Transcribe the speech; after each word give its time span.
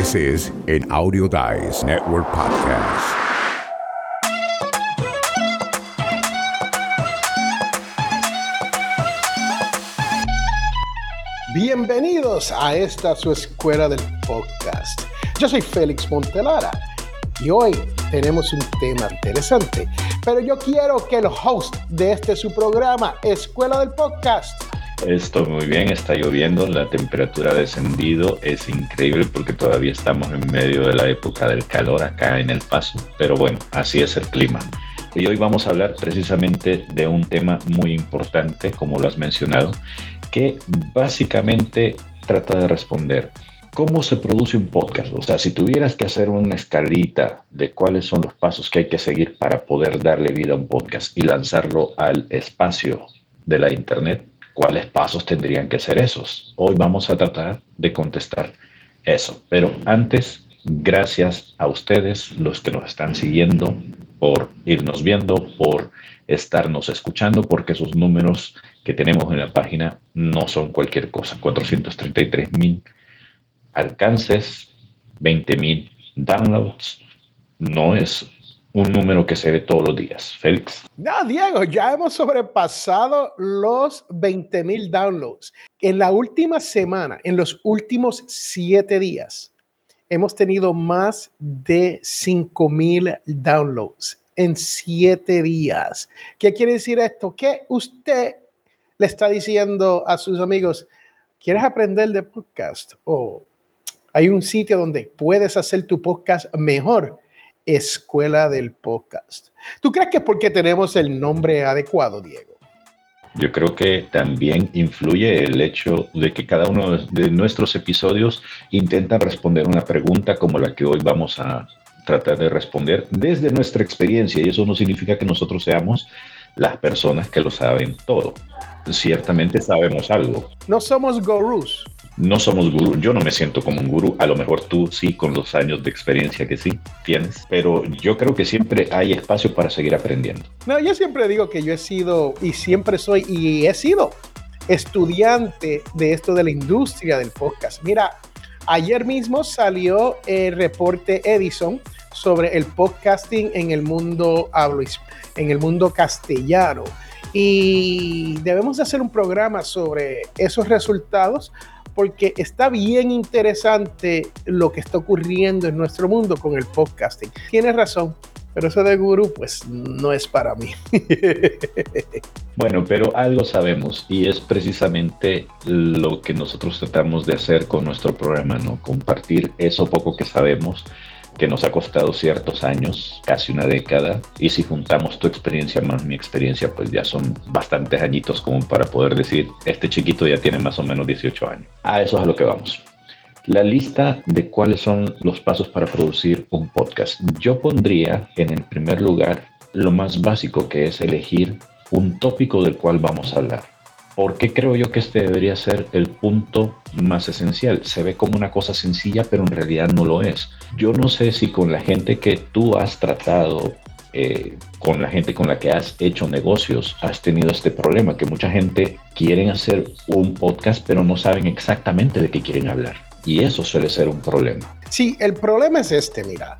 This 0.00 0.14
is 0.14 0.50
an 0.66 0.90
Audio 0.90 1.28
Dice 1.28 1.84
Network 1.84 2.24
podcast. 2.32 3.16
Bienvenidos 11.52 12.50
a 12.50 12.74
esta 12.76 13.14
su 13.14 13.32
escuela 13.32 13.90
del 13.90 14.00
podcast. 14.26 15.02
Yo 15.38 15.46
soy 15.46 15.60
Félix 15.60 16.10
Montelara 16.10 16.70
y 17.40 17.50
hoy 17.50 17.72
tenemos 18.10 18.50
un 18.54 18.60
tema 18.80 19.06
interesante, 19.10 19.86
pero 20.24 20.40
yo 20.40 20.58
quiero 20.58 21.06
que 21.06 21.16
el 21.16 21.26
host 21.26 21.76
de 21.90 22.12
este 22.12 22.36
su 22.36 22.50
programa, 22.54 23.16
Escuela 23.22 23.78
del 23.80 23.90
Podcast, 23.90 24.69
Esto 25.06 25.46
muy 25.46 25.64
bien, 25.64 25.90
está 25.90 26.14
lloviendo, 26.14 26.66
la 26.66 26.88
temperatura 26.90 27.52
ha 27.52 27.54
descendido, 27.54 28.38
es 28.42 28.68
increíble 28.68 29.24
porque 29.32 29.54
todavía 29.54 29.92
estamos 29.92 30.30
en 30.30 30.46
medio 30.52 30.86
de 30.86 30.94
la 30.94 31.08
época 31.08 31.48
del 31.48 31.64
calor 31.66 32.02
acá 32.02 32.38
en 32.38 32.50
El 32.50 32.58
Paso, 32.58 32.98
pero 33.16 33.34
bueno, 33.34 33.58
así 33.70 34.02
es 34.02 34.18
el 34.18 34.26
clima. 34.28 34.60
Y 35.14 35.26
hoy 35.26 35.36
vamos 35.36 35.66
a 35.66 35.70
hablar 35.70 35.94
precisamente 35.98 36.84
de 36.92 37.06
un 37.06 37.24
tema 37.24 37.58
muy 37.66 37.94
importante, 37.94 38.70
como 38.72 38.98
lo 38.98 39.08
has 39.08 39.16
mencionado, 39.16 39.72
que 40.30 40.58
básicamente 40.94 41.96
trata 42.26 42.58
de 42.58 42.68
responder 42.68 43.30
cómo 43.72 44.02
se 44.02 44.16
produce 44.16 44.58
un 44.58 44.66
podcast. 44.66 45.12
O 45.14 45.22
sea, 45.22 45.38
si 45.38 45.52
tuvieras 45.52 45.96
que 45.96 46.04
hacer 46.04 46.28
una 46.28 46.54
escalita 46.54 47.44
de 47.50 47.72
cuáles 47.72 48.04
son 48.04 48.20
los 48.22 48.34
pasos 48.34 48.68
que 48.68 48.80
hay 48.80 48.88
que 48.88 48.98
seguir 48.98 49.38
para 49.38 49.64
poder 49.64 50.02
darle 50.02 50.32
vida 50.32 50.52
a 50.52 50.56
un 50.56 50.68
podcast 50.68 51.16
y 51.16 51.22
lanzarlo 51.22 51.94
al 51.96 52.26
espacio 52.28 53.06
de 53.46 53.58
la 53.58 53.72
Internet, 53.72 54.29
¿cuáles 54.60 54.84
pasos 54.84 55.24
tendrían 55.24 55.70
que 55.70 55.78
ser 55.78 55.96
esos? 55.96 56.52
Hoy 56.56 56.74
vamos 56.76 57.08
a 57.08 57.16
tratar 57.16 57.62
de 57.78 57.94
contestar 57.94 58.52
eso. 59.04 59.42
Pero 59.48 59.74
antes, 59.86 60.46
gracias 60.64 61.54
a 61.56 61.66
ustedes, 61.66 62.32
los 62.32 62.60
que 62.60 62.70
nos 62.70 62.84
están 62.84 63.14
siguiendo, 63.14 63.74
por 64.18 64.50
irnos 64.66 65.02
viendo, 65.02 65.34
por 65.56 65.90
estarnos 66.26 66.90
escuchando, 66.90 67.40
porque 67.40 67.72
esos 67.72 67.94
números 67.94 68.54
que 68.84 68.92
tenemos 68.92 69.32
en 69.32 69.38
la 69.38 69.50
página 69.50 69.98
no 70.12 70.46
son 70.46 70.72
cualquier 70.72 71.10
cosa. 71.10 71.38
433 71.40 72.52
mil 72.52 72.82
alcances, 73.72 74.68
20 75.20 75.56
mil 75.56 75.90
downloads, 76.16 77.00
no 77.58 77.96
es 77.96 78.30
un 78.72 78.92
número 78.92 79.26
que 79.26 79.36
se 79.36 79.50
ve 79.50 79.60
todos 79.60 79.88
los 79.88 79.96
días. 79.96 80.36
Félix. 80.38 80.84
No, 80.96 81.24
Diego, 81.26 81.64
ya 81.64 81.92
hemos 81.92 82.14
sobrepasado 82.14 83.34
los 83.38 84.04
20 84.10 84.64
mil 84.64 84.90
downloads. 84.90 85.52
En 85.80 85.98
la 85.98 86.10
última 86.10 86.60
semana, 86.60 87.18
en 87.24 87.36
los 87.36 87.60
últimos 87.64 88.24
siete 88.28 88.98
días, 88.98 89.52
hemos 90.08 90.34
tenido 90.34 90.72
más 90.72 91.32
de 91.38 92.00
5 92.02 92.68
mil 92.68 93.16
downloads 93.26 94.20
en 94.36 94.56
siete 94.56 95.42
días. 95.42 96.08
¿Qué 96.38 96.54
quiere 96.54 96.72
decir 96.72 96.98
esto? 96.98 97.34
Que 97.34 97.66
usted 97.68 98.36
le 98.96 99.06
está 99.06 99.28
diciendo 99.28 100.04
a 100.06 100.16
sus 100.16 100.40
amigos, 100.40 100.86
¿quieres 101.42 101.62
aprender 101.62 102.08
de 102.10 102.22
podcast? 102.22 102.94
O 103.04 103.44
hay 104.12 104.28
un 104.28 104.42
sitio 104.42 104.78
donde 104.78 105.12
puedes 105.16 105.56
hacer 105.56 105.86
tu 105.86 106.00
podcast 106.00 106.46
mejor. 106.54 107.18
Escuela 107.66 108.48
del 108.48 108.72
Podcast. 108.72 109.48
¿Tú 109.80 109.92
crees 109.92 110.08
que 110.10 110.18
es 110.18 110.22
porque 110.22 110.50
tenemos 110.50 110.96
el 110.96 111.20
nombre 111.20 111.64
adecuado, 111.64 112.20
Diego? 112.20 112.58
Yo 113.34 113.52
creo 113.52 113.76
que 113.76 114.08
también 114.10 114.70
influye 114.72 115.44
el 115.44 115.60
hecho 115.60 116.08
de 116.14 116.32
que 116.32 116.46
cada 116.46 116.68
uno 116.68 116.98
de 116.98 117.30
nuestros 117.30 117.74
episodios 117.76 118.42
intenta 118.70 119.18
responder 119.18 119.68
una 119.68 119.84
pregunta 119.84 120.34
como 120.34 120.58
la 120.58 120.74
que 120.74 120.84
hoy 120.84 120.98
vamos 121.02 121.38
a 121.38 121.68
tratar 122.04 122.38
de 122.38 122.48
responder 122.48 123.06
desde 123.10 123.50
nuestra 123.50 123.84
experiencia 123.84 124.42
y 124.42 124.48
eso 124.48 124.66
no 124.66 124.74
significa 124.74 125.16
que 125.16 125.26
nosotros 125.26 125.62
seamos 125.62 126.08
las 126.56 126.76
personas 126.78 127.30
que 127.30 127.40
lo 127.40 127.50
saben 127.50 127.96
todo. 128.04 128.34
Ciertamente 128.90 129.60
sabemos 129.60 130.10
algo. 130.10 130.50
No 130.66 130.80
somos 130.80 131.24
gurús. 131.24 131.84
No 132.20 132.38
somos 132.38 132.70
gurú. 132.70 132.96
Yo 133.00 133.14
no 133.14 133.20
me 133.20 133.30
siento 133.30 133.62
como 133.62 133.80
un 133.80 133.88
gurú. 133.88 134.14
A 134.18 134.26
lo 134.26 134.36
mejor 134.36 134.60
tú 134.64 134.88
sí, 134.88 135.14
con 135.14 135.32
los 135.32 135.54
años 135.54 135.82
de 135.82 135.88
experiencia 135.88 136.46
que 136.46 136.58
sí 136.58 136.78
tienes. 137.02 137.46
Pero 137.48 137.82
yo 137.84 138.18
creo 138.18 138.34
que 138.34 138.44
siempre 138.44 138.88
hay 138.92 139.12
espacio 139.12 139.54
para 139.54 139.70
seguir 139.70 139.94
aprendiendo. 139.94 140.42
No, 140.66 140.78
yo 140.78 140.94
siempre 140.94 141.26
digo 141.28 141.48
que 141.48 141.62
yo 141.62 141.72
he 141.72 141.78
sido 141.78 142.34
y 142.42 142.52
siempre 142.52 142.98
soy 142.98 143.24
y 143.26 143.66
he 143.66 143.72
sido 143.72 144.10
estudiante 144.68 145.82
de 145.94 146.12
esto 146.12 146.34
de 146.34 146.44
la 146.44 146.50
industria 146.50 147.16
del 147.16 147.30
podcast. 147.30 147.82
Mira, 147.82 148.18
ayer 148.66 149.06
mismo 149.06 149.42
salió 149.42 150.18
el 150.26 150.54
reporte 150.54 151.22
Edison 151.24 151.80
sobre 152.12 152.54
el 152.54 152.66
podcasting 152.66 153.50
en 153.54 153.70
el 153.70 153.82
mundo 153.82 154.50
hablo 154.52 154.82
en 155.36 155.50
el 155.50 155.58
mundo 155.58 155.90
castellano 155.90 156.84
y 157.32 158.38
debemos 158.42 158.80
hacer 158.80 159.00
un 159.00 159.10
programa 159.10 159.62
sobre 159.62 160.22
esos 160.36 160.68
resultados 160.68 161.52
porque 162.00 162.32
está 162.38 162.70
bien 162.70 163.10
interesante 163.10 164.26
lo 164.46 164.72
que 164.72 164.80
está 164.80 164.96
ocurriendo 164.96 165.68
en 165.68 165.76
nuestro 165.76 166.08
mundo 166.08 166.34
con 166.34 166.56
el 166.56 166.64
podcasting. 166.64 167.30
Tienes 167.50 167.76
razón, 167.76 168.14
pero 168.54 168.68
eso 168.68 168.82
de 168.82 168.96
gurú 168.96 169.30
pues 169.36 169.68
no 169.68 170.10
es 170.10 170.26
para 170.26 170.54
mí. 170.54 170.70
bueno, 172.56 172.82
pero 172.88 173.14
algo 173.14 173.44
sabemos 173.44 174.06
y 174.08 174.30
es 174.30 174.40
precisamente 174.40 175.46
lo 175.66 176.22
que 176.22 176.32
nosotros 176.32 176.80
tratamos 176.80 177.26
de 177.26 177.34
hacer 177.34 177.66
con 177.66 177.84
nuestro 177.84 178.14
programa, 178.14 178.56
¿no? 178.56 178.80
Compartir 178.80 179.52
eso 179.58 179.84
poco 179.84 180.16
que 180.16 180.24
sabemos 180.24 180.86
que 181.40 181.48
nos 181.48 181.64
ha 181.64 181.72
costado 181.72 182.12
ciertos 182.12 182.62
años, 182.64 183.22
casi 183.24 183.50
una 183.50 183.64
década, 183.64 184.20
y 184.38 184.50
si 184.50 184.62
juntamos 184.62 185.18
tu 185.18 185.26
experiencia 185.26 185.80
más 185.80 186.04
mi 186.04 186.14
experiencia, 186.14 186.70
pues 186.74 186.90
ya 186.90 187.02
son 187.02 187.34
bastantes 187.46 188.02
añitos 188.02 188.42
como 188.42 188.60
para 188.60 188.84
poder 188.84 189.14
decir, 189.14 189.48
este 189.64 189.88
chiquito 189.88 190.26
ya 190.26 190.36
tiene 190.36 190.58
más 190.58 190.78
o 190.78 190.82
menos 190.82 191.06
18 191.06 191.48
años. 191.48 191.66
A 191.82 192.02
eso 192.02 192.18
es 192.18 192.24
a 192.24 192.26
lo 192.26 192.36
que 192.36 192.44
vamos. 192.44 192.82
La 193.46 193.62
lista 193.62 194.22
de 194.26 194.50
cuáles 194.50 194.82
son 194.82 195.14
los 195.22 195.40
pasos 195.40 195.66
para 195.68 195.86
producir 195.86 196.46
un 196.50 196.68
podcast. 196.68 197.18
Yo 197.38 197.58
pondría 197.58 198.28
en 198.36 198.50
el 198.52 198.62
primer 198.64 199.00
lugar 199.00 199.42
lo 199.72 199.90
más 199.90 200.20
básico 200.20 200.68
que 200.68 200.84
es 200.84 201.00
elegir 201.00 201.58
un 201.90 202.18
tópico 202.18 202.62
del 202.62 202.76
cual 202.76 202.98
vamos 202.98 203.32
a 203.32 203.38
hablar. 203.38 203.62
¿Por 204.20 204.36
qué 204.36 204.52
creo 204.52 204.76
yo 204.76 204.92
que 204.92 204.98
este 204.98 205.22
debería 205.22 205.56
ser 205.56 205.86
el 205.92 206.10
punto 206.10 206.76
más 206.92 207.30
esencial? 207.30 207.86
Se 207.86 208.02
ve 208.02 208.16
como 208.18 208.36
una 208.36 208.50
cosa 208.50 208.74
sencilla, 208.74 209.24
pero 209.24 209.44
en 209.44 209.50
realidad 209.50 209.88
no 209.88 210.04
lo 210.04 210.20
es. 210.20 210.50
Yo 210.76 210.92
no 210.92 211.08
sé 211.08 211.32
si 211.32 211.50
con 211.50 211.72
la 211.72 211.80
gente 211.80 212.18
que 212.18 212.36
tú 212.36 212.76
has 212.76 213.00
tratado, 213.00 213.72
eh, 214.12 214.58
con 214.78 215.00
la 215.00 215.08
gente 215.08 215.32
con 215.32 215.48
la 215.48 215.58
que 215.58 215.70
has 215.70 215.96
hecho 215.98 216.28
negocios, 216.28 216.98
has 217.00 217.22
tenido 217.22 217.50
este 217.50 217.70
problema, 217.70 218.18
que 218.18 218.26
mucha 218.26 218.50
gente 218.50 218.98
quiere 219.14 219.50
hacer 219.50 219.90
un 220.06 220.34
podcast, 220.34 220.84
pero 220.86 221.02
no 221.02 221.16
saben 221.16 221.46
exactamente 221.46 222.20
de 222.20 222.30
qué 222.30 222.42
quieren 222.42 222.68
hablar. 222.68 222.96
Y 223.24 223.42
eso 223.42 223.64
suele 223.64 223.88
ser 223.88 224.06
un 224.06 224.20
problema. 224.20 224.76
Sí, 224.90 225.16
el 225.18 225.32
problema 225.32 225.80
es 225.80 225.92
este, 225.92 226.24
mira 226.24 226.58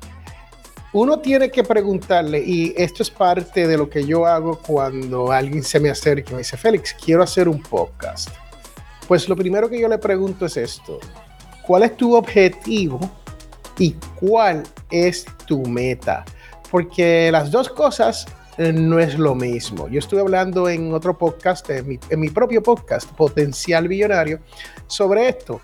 uno 0.93 1.19
tiene 1.19 1.49
que 1.49 1.63
preguntarle, 1.63 2.43
y 2.45 2.73
esto 2.75 3.01
es 3.01 3.09
parte 3.09 3.67
de 3.67 3.77
lo 3.77 3.89
que 3.89 4.05
yo 4.05 4.25
hago 4.25 4.57
cuando 4.57 5.31
alguien 5.31 5.63
se 5.63 5.79
me 5.79 5.89
acerca 5.89 6.31
y 6.31 6.33
me 6.33 6.37
dice, 6.39 6.57
Félix, 6.57 6.93
quiero 6.93 7.23
hacer 7.23 7.47
un 7.47 7.61
podcast. 7.61 8.29
Pues 9.07 9.29
lo 9.29 9.35
primero 9.35 9.69
que 9.69 9.79
yo 9.79 9.87
le 9.87 9.97
pregunto 9.97 10.45
es 10.45 10.57
esto, 10.57 10.99
¿cuál 11.65 11.83
es 11.83 11.95
tu 11.95 12.15
objetivo 12.15 12.99
y 13.77 13.95
cuál 14.19 14.63
es 14.89 15.25
tu 15.45 15.65
meta? 15.65 16.25
Porque 16.69 17.29
las 17.31 17.51
dos 17.51 17.69
cosas 17.69 18.25
no 18.57 18.99
es 18.99 19.17
lo 19.17 19.33
mismo. 19.33 19.87
Yo 19.87 19.99
estuve 19.99 20.21
hablando 20.21 20.67
en 20.67 20.93
otro 20.93 21.17
podcast, 21.17 21.69
en 21.69 21.87
mi, 21.87 21.99
en 22.09 22.19
mi 22.19 22.29
propio 22.29 22.61
podcast, 22.61 23.09
Potencial 23.11 23.87
Billonario, 23.87 24.39
sobre 24.87 25.29
esto 25.29 25.61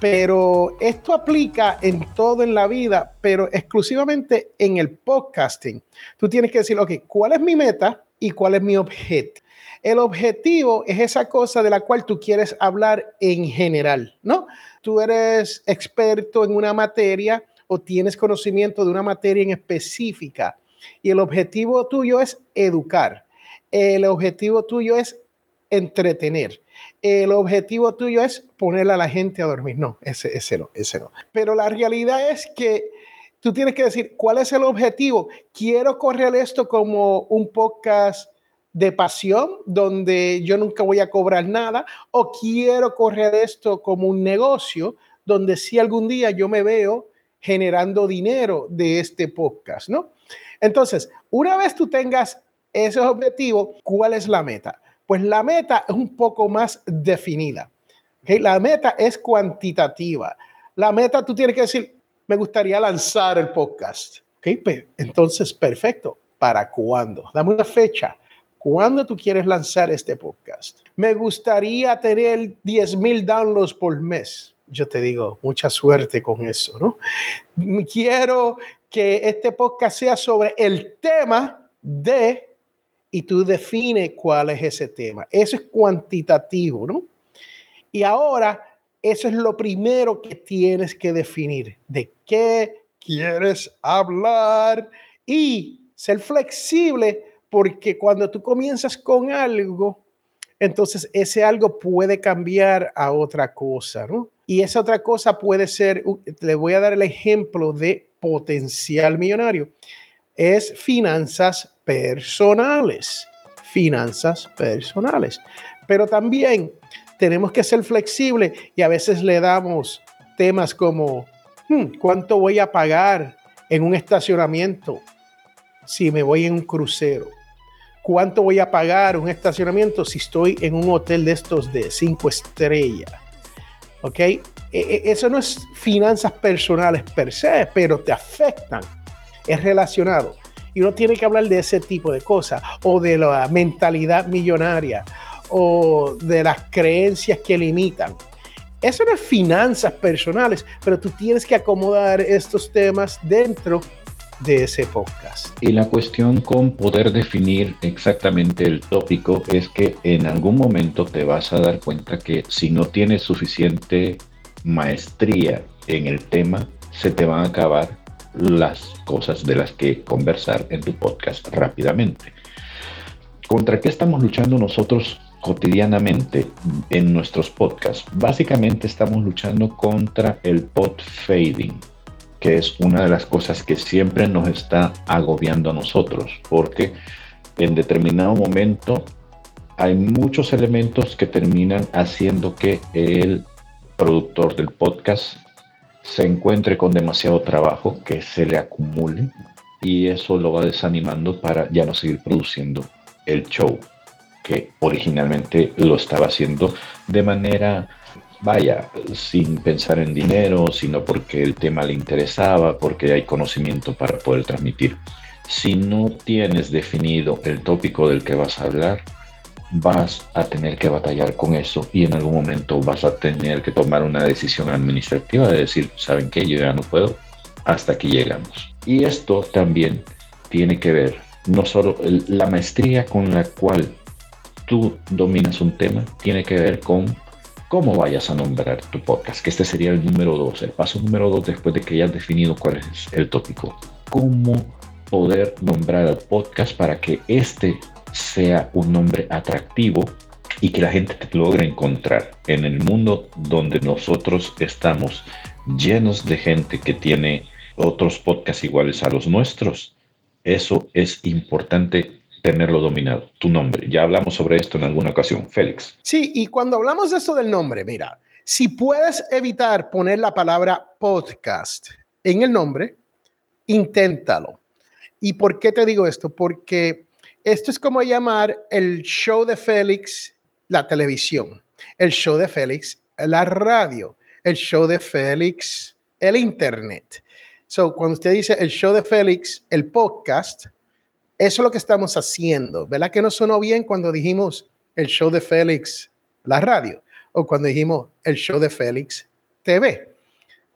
pero 0.00 0.76
esto 0.80 1.12
aplica 1.12 1.78
en 1.82 2.06
todo 2.14 2.42
en 2.42 2.54
la 2.54 2.66
vida, 2.66 3.14
pero 3.20 3.48
exclusivamente 3.52 4.52
en 4.58 4.78
el 4.78 4.90
podcasting. 4.90 5.82
Tú 6.16 6.28
tienes 6.28 6.50
que 6.50 6.58
decir, 6.58 6.78
ok, 6.78 6.92
¿cuál 7.06 7.32
es 7.32 7.40
mi 7.40 7.54
meta 7.54 8.02
y 8.18 8.30
cuál 8.30 8.54
es 8.54 8.62
mi 8.62 8.76
objetivo? 8.76 9.46
El 9.82 9.98
objetivo 9.98 10.84
es 10.86 10.98
esa 10.98 11.28
cosa 11.28 11.62
de 11.62 11.70
la 11.70 11.80
cual 11.80 12.04
tú 12.04 12.18
quieres 12.18 12.56
hablar 12.60 13.14
en 13.20 13.46
general, 13.46 14.18
¿no? 14.22 14.46
Tú 14.82 15.00
eres 15.00 15.62
experto 15.66 16.44
en 16.44 16.54
una 16.54 16.74
materia 16.74 17.42
o 17.66 17.80
tienes 17.80 18.16
conocimiento 18.16 18.84
de 18.84 18.90
una 18.90 19.02
materia 19.02 19.42
en 19.42 19.50
específica 19.50 20.58
y 21.02 21.10
el 21.10 21.20
objetivo 21.20 21.86
tuyo 21.86 22.20
es 22.20 22.38
educar. 22.54 23.26
El 23.70 24.04
objetivo 24.04 24.64
tuyo 24.64 24.96
es 24.96 25.19
entretener 25.70 26.60
el 27.02 27.32
objetivo 27.32 27.94
tuyo 27.94 28.22
es 28.22 28.44
poner 28.56 28.90
a 28.90 28.96
la 28.96 29.08
gente 29.08 29.42
a 29.42 29.46
dormir. 29.46 29.78
No, 29.78 29.98
ese, 30.02 30.36
ese 30.36 30.58
no, 30.58 30.70
ese 30.74 30.98
no. 31.00 31.12
Pero 31.32 31.54
la 31.54 31.68
realidad 31.68 32.30
es 32.30 32.50
que 32.54 32.90
tú 33.40 33.52
tienes 33.52 33.74
que 33.74 33.84
decir, 33.84 34.14
¿cuál 34.16 34.38
es 34.38 34.52
el 34.52 34.64
objetivo? 34.64 35.28
Quiero 35.52 35.98
correr 35.98 36.34
esto 36.34 36.68
como 36.68 37.22
un 37.22 37.50
podcast 37.52 38.30
de 38.72 38.92
pasión 38.92 39.56
donde 39.66 40.42
yo 40.44 40.56
nunca 40.56 40.82
voy 40.82 41.00
a 41.00 41.10
cobrar 41.10 41.48
nada 41.48 41.84
o 42.10 42.30
quiero 42.30 42.94
correr 42.94 43.34
esto 43.34 43.82
como 43.82 44.06
un 44.06 44.22
negocio 44.22 44.96
donde 45.24 45.56
si 45.56 45.78
algún 45.78 46.06
día 46.06 46.30
yo 46.30 46.48
me 46.48 46.62
veo 46.62 47.08
generando 47.40 48.06
dinero 48.06 48.66
de 48.68 49.00
este 49.00 49.26
podcast, 49.26 49.88
¿no? 49.88 50.12
Entonces, 50.60 51.10
una 51.30 51.56
vez 51.56 51.74
tú 51.74 51.88
tengas 51.88 52.42
esos 52.72 53.06
objetivos, 53.06 53.70
¿cuál 53.82 54.12
es 54.12 54.28
la 54.28 54.42
meta? 54.42 54.80
Pues 55.10 55.22
la 55.22 55.42
meta 55.42 55.84
es 55.88 55.94
un 55.96 56.14
poco 56.14 56.48
más 56.48 56.84
definida. 56.86 57.68
¿okay? 58.22 58.38
La 58.38 58.60
meta 58.60 58.90
es 58.90 59.18
cuantitativa. 59.18 60.36
La 60.76 60.92
meta 60.92 61.24
tú 61.24 61.34
tienes 61.34 61.56
que 61.56 61.62
decir, 61.62 61.96
me 62.28 62.36
gustaría 62.36 62.78
lanzar 62.78 63.36
el 63.36 63.48
podcast. 63.48 64.18
¿okay? 64.38 64.58
Pues, 64.58 64.84
entonces, 64.96 65.52
perfecto. 65.52 66.16
¿Para 66.38 66.70
cuándo? 66.70 67.24
Dame 67.34 67.54
una 67.54 67.64
fecha. 67.64 68.16
¿Cuándo 68.56 69.04
tú 69.04 69.16
quieres 69.16 69.46
lanzar 69.46 69.90
este 69.90 70.14
podcast? 70.14 70.78
Me 70.94 71.12
gustaría 71.14 71.98
tener 71.98 72.52
10 72.62 72.94
mil 72.94 73.26
downloads 73.26 73.74
por 73.74 74.00
mes. 74.00 74.54
Yo 74.68 74.86
te 74.86 75.00
digo, 75.00 75.40
mucha 75.42 75.68
suerte 75.68 76.22
con 76.22 76.46
eso, 76.46 76.78
¿no? 76.78 76.98
Quiero 77.84 78.58
que 78.88 79.22
este 79.24 79.50
podcast 79.50 79.98
sea 79.98 80.16
sobre 80.16 80.54
el 80.56 80.98
tema 81.00 81.68
de 81.82 82.49
y 83.10 83.22
tú 83.22 83.44
defines 83.44 84.12
cuál 84.16 84.50
es 84.50 84.62
ese 84.62 84.88
tema. 84.88 85.26
Eso 85.30 85.56
es 85.56 85.62
cuantitativo, 85.62 86.86
¿no? 86.86 87.04
Y 87.92 88.02
ahora, 88.02 88.62
eso 89.02 89.28
es 89.28 89.34
lo 89.34 89.56
primero 89.56 90.22
que 90.22 90.34
tienes 90.36 90.94
que 90.94 91.12
definir, 91.12 91.76
de 91.88 92.12
qué 92.24 92.74
quieres 93.04 93.72
hablar 93.82 94.88
y 95.26 95.80
ser 95.94 96.20
flexible, 96.20 97.24
porque 97.48 97.98
cuando 97.98 98.30
tú 98.30 98.42
comienzas 98.42 98.96
con 98.96 99.32
algo, 99.32 99.98
entonces 100.60 101.08
ese 101.12 101.42
algo 101.42 101.78
puede 101.78 102.20
cambiar 102.20 102.92
a 102.94 103.12
otra 103.12 103.52
cosa, 103.52 104.06
¿no? 104.06 104.28
Y 104.46 104.62
esa 104.62 104.80
otra 104.80 105.02
cosa 105.02 105.38
puede 105.38 105.66
ser, 105.66 106.04
le 106.40 106.54
voy 106.54 106.74
a 106.74 106.80
dar 106.80 106.92
el 106.92 107.02
ejemplo 107.02 107.72
de 107.72 108.08
potencial 108.20 109.18
millonario, 109.18 109.70
es 110.40 110.72
finanzas 110.72 111.70
personales, 111.84 113.28
finanzas 113.62 114.48
personales. 114.56 115.38
Pero 115.86 116.06
también 116.06 116.72
tenemos 117.18 117.52
que 117.52 117.62
ser 117.62 117.84
flexibles 117.84 118.52
y 118.74 118.80
a 118.80 118.88
veces 118.88 119.22
le 119.22 119.38
damos 119.38 120.00
temas 120.38 120.74
como, 120.74 121.26
hmm, 121.68 121.98
¿cuánto 122.00 122.38
voy 122.38 122.58
a 122.58 122.72
pagar 122.72 123.36
en 123.68 123.82
un 123.82 123.94
estacionamiento 123.94 125.02
si 125.84 126.10
me 126.10 126.22
voy 126.22 126.46
en 126.46 126.54
un 126.54 126.62
crucero? 126.62 127.28
¿Cuánto 128.02 128.42
voy 128.42 128.60
a 128.60 128.70
pagar 128.70 129.18
un 129.18 129.28
estacionamiento 129.28 130.06
si 130.06 130.16
estoy 130.16 130.56
en 130.62 130.74
un 130.74 130.90
hotel 130.90 131.26
de 131.26 131.32
estos 131.32 131.70
de 131.70 131.90
cinco 131.90 132.30
estrellas? 132.30 133.12
¿Ok? 134.00 134.20
E, 134.20 134.40
e, 134.72 135.02
eso 135.04 135.28
no 135.28 135.36
es 135.36 135.60
finanzas 135.74 136.32
personales 136.32 137.02
per 137.14 137.30
se, 137.30 137.68
pero 137.74 138.00
te 138.00 138.12
afectan. 138.12 138.80
Es 139.50 139.62
relacionado. 139.62 140.36
Y 140.74 140.80
uno 140.80 140.94
tiene 140.94 141.16
que 141.16 141.24
hablar 141.24 141.48
de 141.48 141.58
ese 141.58 141.80
tipo 141.80 142.12
de 142.12 142.20
cosas, 142.20 142.62
o 142.84 143.00
de 143.00 143.18
la 143.18 143.48
mentalidad 143.48 144.26
millonaria, 144.26 145.04
o 145.48 146.16
de 146.20 146.44
las 146.44 146.66
creencias 146.70 147.38
que 147.44 147.58
limitan. 147.58 148.14
Eso 148.80 149.04
no 149.04 149.12
es 149.12 149.20
finanzas 149.20 149.92
personales, 149.92 150.64
pero 150.84 150.98
tú 150.98 151.10
tienes 151.10 151.44
que 151.44 151.56
acomodar 151.56 152.20
estos 152.20 152.70
temas 152.72 153.18
dentro 153.22 153.80
de 154.40 154.64
ese 154.64 154.86
podcast. 154.86 155.48
Y 155.60 155.72
la 155.72 155.86
cuestión 155.88 156.40
con 156.40 156.72
poder 156.72 157.12
definir 157.12 157.74
exactamente 157.82 158.64
el 158.64 158.80
tópico 158.80 159.42
es 159.48 159.68
que 159.68 159.96
en 160.02 160.26
algún 160.26 160.56
momento 160.56 161.04
te 161.04 161.24
vas 161.24 161.52
a 161.52 161.60
dar 161.60 161.80
cuenta 161.80 162.18
que 162.18 162.44
si 162.48 162.70
no 162.70 162.86
tienes 162.86 163.22
suficiente 163.22 164.18
maestría 164.64 165.62
en 165.86 166.06
el 166.06 166.24
tema, 166.24 166.68
se 166.90 167.10
te 167.10 167.24
van 167.24 167.40
a 167.40 167.48
acabar 167.48 167.99
las 168.34 168.94
cosas 169.04 169.44
de 169.44 169.56
las 169.56 169.72
que 169.72 170.02
conversar 170.02 170.66
en 170.70 170.80
tu 170.80 170.92
podcast 170.94 171.48
rápidamente. 171.48 172.32
¿Contra 173.46 173.80
qué 173.80 173.88
estamos 173.88 174.22
luchando 174.22 174.58
nosotros 174.58 175.20
cotidianamente 175.40 176.46
en 176.90 177.12
nuestros 177.12 177.50
podcasts? 177.50 178.04
Básicamente 178.12 178.86
estamos 178.86 179.24
luchando 179.24 179.76
contra 179.76 180.38
el 180.42 180.64
pod 180.64 181.00
fading, 181.00 181.78
que 182.38 182.56
es 182.56 182.78
una 182.78 183.02
de 183.02 183.08
las 183.08 183.26
cosas 183.26 183.62
que 183.62 183.76
siempre 183.76 184.28
nos 184.28 184.48
está 184.48 184.92
agobiando 185.06 185.70
a 185.70 185.74
nosotros, 185.74 186.40
porque 186.48 186.92
en 187.58 187.74
determinado 187.74 188.34
momento 188.34 189.04
hay 189.76 189.94
muchos 189.94 190.52
elementos 190.52 191.16
que 191.16 191.26
terminan 191.26 191.88
haciendo 191.92 192.54
que 192.54 192.80
el 192.92 193.44
productor 193.96 194.54
del 194.54 194.68
podcast 194.68 195.38
se 196.02 196.24
encuentre 196.24 196.76
con 196.76 196.92
demasiado 196.92 197.40
trabajo, 197.40 198.02
que 198.04 198.22
se 198.22 198.46
le 198.46 198.58
acumule 198.58 199.30
y 199.82 200.08
eso 200.08 200.36
lo 200.36 200.52
va 200.52 200.64
desanimando 200.64 201.40
para 201.40 201.70
ya 201.70 201.84
no 201.84 201.94
seguir 201.94 202.20
produciendo 202.22 202.84
el 203.26 203.46
show 203.46 203.78
que 204.42 204.72
originalmente 204.80 205.72
lo 205.76 205.96
estaba 205.96 206.26
haciendo 206.26 206.74
de 207.06 207.22
manera, 207.22 207.88
vaya, 208.40 208.88
sin 209.12 209.58
pensar 209.58 209.98
en 209.98 210.14
dinero, 210.14 210.72
sino 210.72 211.04
porque 211.04 211.42
el 211.42 211.54
tema 211.54 211.82
le 211.82 211.92
interesaba, 211.92 212.78
porque 212.78 213.12
hay 213.12 213.22
conocimiento 213.22 213.94
para 213.94 214.18
poder 214.18 214.44
transmitir. 214.44 214.96
Si 215.48 215.74
no 215.74 216.10
tienes 216.10 216.70
definido 216.70 217.40
el 217.44 217.60
tópico 217.60 218.08
del 218.08 218.24
que 218.24 218.34
vas 218.34 218.58
a 218.58 218.64
hablar, 218.64 219.02
vas 219.72 220.26
a 220.34 220.44
tener 220.44 220.76
que 220.78 220.88
batallar 220.88 221.36
con 221.36 221.54
eso 221.54 221.86
y 221.92 222.04
en 222.04 222.14
algún 222.14 222.34
momento 222.34 222.80
vas 222.80 223.04
a 223.04 223.16
tener 223.16 223.62
que 223.62 223.72
tomar 223.72 224.02
una 224.02 224.24
decisión 224.24 224.68
administrativa 224.68 225.48
de 225.48 225.58
decir, 225.58 225.90
¿saben 225.96 226.30
qué? 226.30 226.46
Yo 226.46 226.58
ya 226.58 226.72
no 226.72 226.82
puedo, 226.82 227.16
hasta 227.64 227.92
aquí 227.92 228.08
llegamos. 228.08 228.74
Y 228.86 229.04
esto 229.04 229.42
también 229.52 230.02
tiene 230.48 230.80
que 230.80 230.92
ver, 230.92 231.16
no 231.46 231.64
solo 231.64 231.96
la 232.28 232.46
maestría 232.46 233.04
con 233.06 233.32
la 233.32 233.44
cual 233.44 233.88
tú 234.66 234.96
dominas 235.10 235.60
un 235.60 235.76
tema, 235.76 236.04
tiene 236.22 236.44
que 236.44 236.54
ver 236.54 236.80
con 236.80 237.14
cómo 237.68 237.94
vayas 237.94 238.30
a 238.30 238.34
nombrar 238.34 238.80
tu 238.86 239.00
podcast, 239.00 239.42
que 239.42 239.50
este 239.50 239.64
sería 239.64 239.90
el 239.90 240.04
número 240.04 240.36
dos, 240.36 240.62
el 240.62 240.70
paso 240.70 241.00
número 241.00 241.30
dos 241.30 241.46
después 241.46 241.74
de 241.74 241.80
que 241.80 241.94
hayas 241.94 242.12
definido 242.12 242.56
cuál 242.56 242.78
es 242.78 243.12
el 243.12 243.28
tópico. 243.30 243.78
Cómo 244.10 244.54
poder 245.08 245.54
nombrar 245.60 246.06
al 246.06 246.18
podcast 246.18 246.76
para 246.76 247.00
que 247.00 247.20
este 247.28 247.78
sea 248.12 248.70
un 248.72 248.92
nombre 248.92 249.26
atractivo 249.30 250.04
y 250.60 250.70
que 250.70 250.82
la 250.82 250.90
gente 250.90 251.14
te 251.14 251.36
logre 251.36 251.66
encontrar 251.66 252.32
en 252.46 252.64
el 252.64 252.80
mundo 252.80 253.28
donde 253.36 253.80
nosotros 253.80 254.52
estamos 254.58 255.24
llenos 255.78 256.24
de 256.26 256.36
gente 256.36 256.80
que 256.80 256.94
tiene 256.94 257.48
otros 257.76 258.18
podcasts 258.18 258.64
iguales 258.64 259.02
a 259.02 259.10
los 259.10 259.26
nuestros. 259.26 259.94
Eso 260.44 260.88
es 260.92 261.20
importante 261.24 262.20
tenerlo 262.42 262.80
dominado, 262.80 263.30
tu 263.38 263.48
nombre. 263.48 263.88
Ya 263.88 264.02
hablamos 264.02 264.34
sobre 264.34 264.56
esto 264.56 264.78
en 264.78 264.84
alguna 264.84 265.10
ocasión, 265.10 265.48
Félix. 265.48 265.98
Sí, 266.02 266.32
y 266.34 266.46
cuando 266.46 266.76
hablamos 266.76 267.10
de 267.10 267.18
eso 267.18 267.34
del 267.34 267.50
nombre, 267.50 267.84
mira, 267.84 268.18
si 268.44 268.68
puedes 268.68 269.24
evitar 269.30 269.90
poner 269.90 270.18
la 270.18 270.34
palabra 270.34 270.84
podcast 270.98 271.90
en 272.24 272.42
el 272.42 272.52
nombre, 272.52 272.96
inténtalo. 273.66 274.60
¿Y 275.20 275.34
por 275.34 275.58
qué 275.58 275.72
te 275.72 275.84
digo 275.84 276.06
esto? 276.06 276.30
Porque 276.30 277.04
esto 277.44 277.70
es 277.70 277.78
como 277.78 278.02
llamar 278.02 278.66
el 278.70 279.02
show 279.02 279.44
de 279.44 279.56
Félix 279.56 280.34
la 280.68 280.86
televisión, 280.86 281.62
el 281.98 282.10
show 282.10 282.36
de 282.36 282.48
Félix 282.48 283.00
la 283.18 283.44
radio, 283.44 284.16
el 284.44 284.54
show 284.54 284.86
de 284.86 284.98
Félix 284.98 285.96
el 286.20 286.36
internet. 286.36 287.22
So, 287.66 287.94
cuando 287.94 288.14
usted 288.14 288.32
dice 288.32 288.56
el 288.58 288.68
show 288.68 288.92
de 288.92 289.02
Félix, 289.02 289.64
el 289.70 289.86
podcast, 289.86 290.66
eso 291.38 291.62
es 291.62 291.64
lo 291.64 291.70
que 291.70 291.78
estamos 291.78 292.16
haciendo. 292.16 292.86
¿Verdad 292.86 293.10
que 293.10 293.22
no 293.22 293.30
sonó 293.30 293.58
bien 293.58 293.84
cuando 293.84 294.12
dijimos 294.12 294.70
el 294.96 295.06
show 295.06 295.30
de 295.30 295.40
Félix 295.40 296.10
la 296.44 296.60
radio 296.60 297.02
o 297.32 297.46
cuando 297.46 297.68
dijimos 297.68 298.08
el 298.24 298.34
show 298.34 298.58
de 298.58 298.68
Félix 298.68 299.26
TV? 299.62 300.08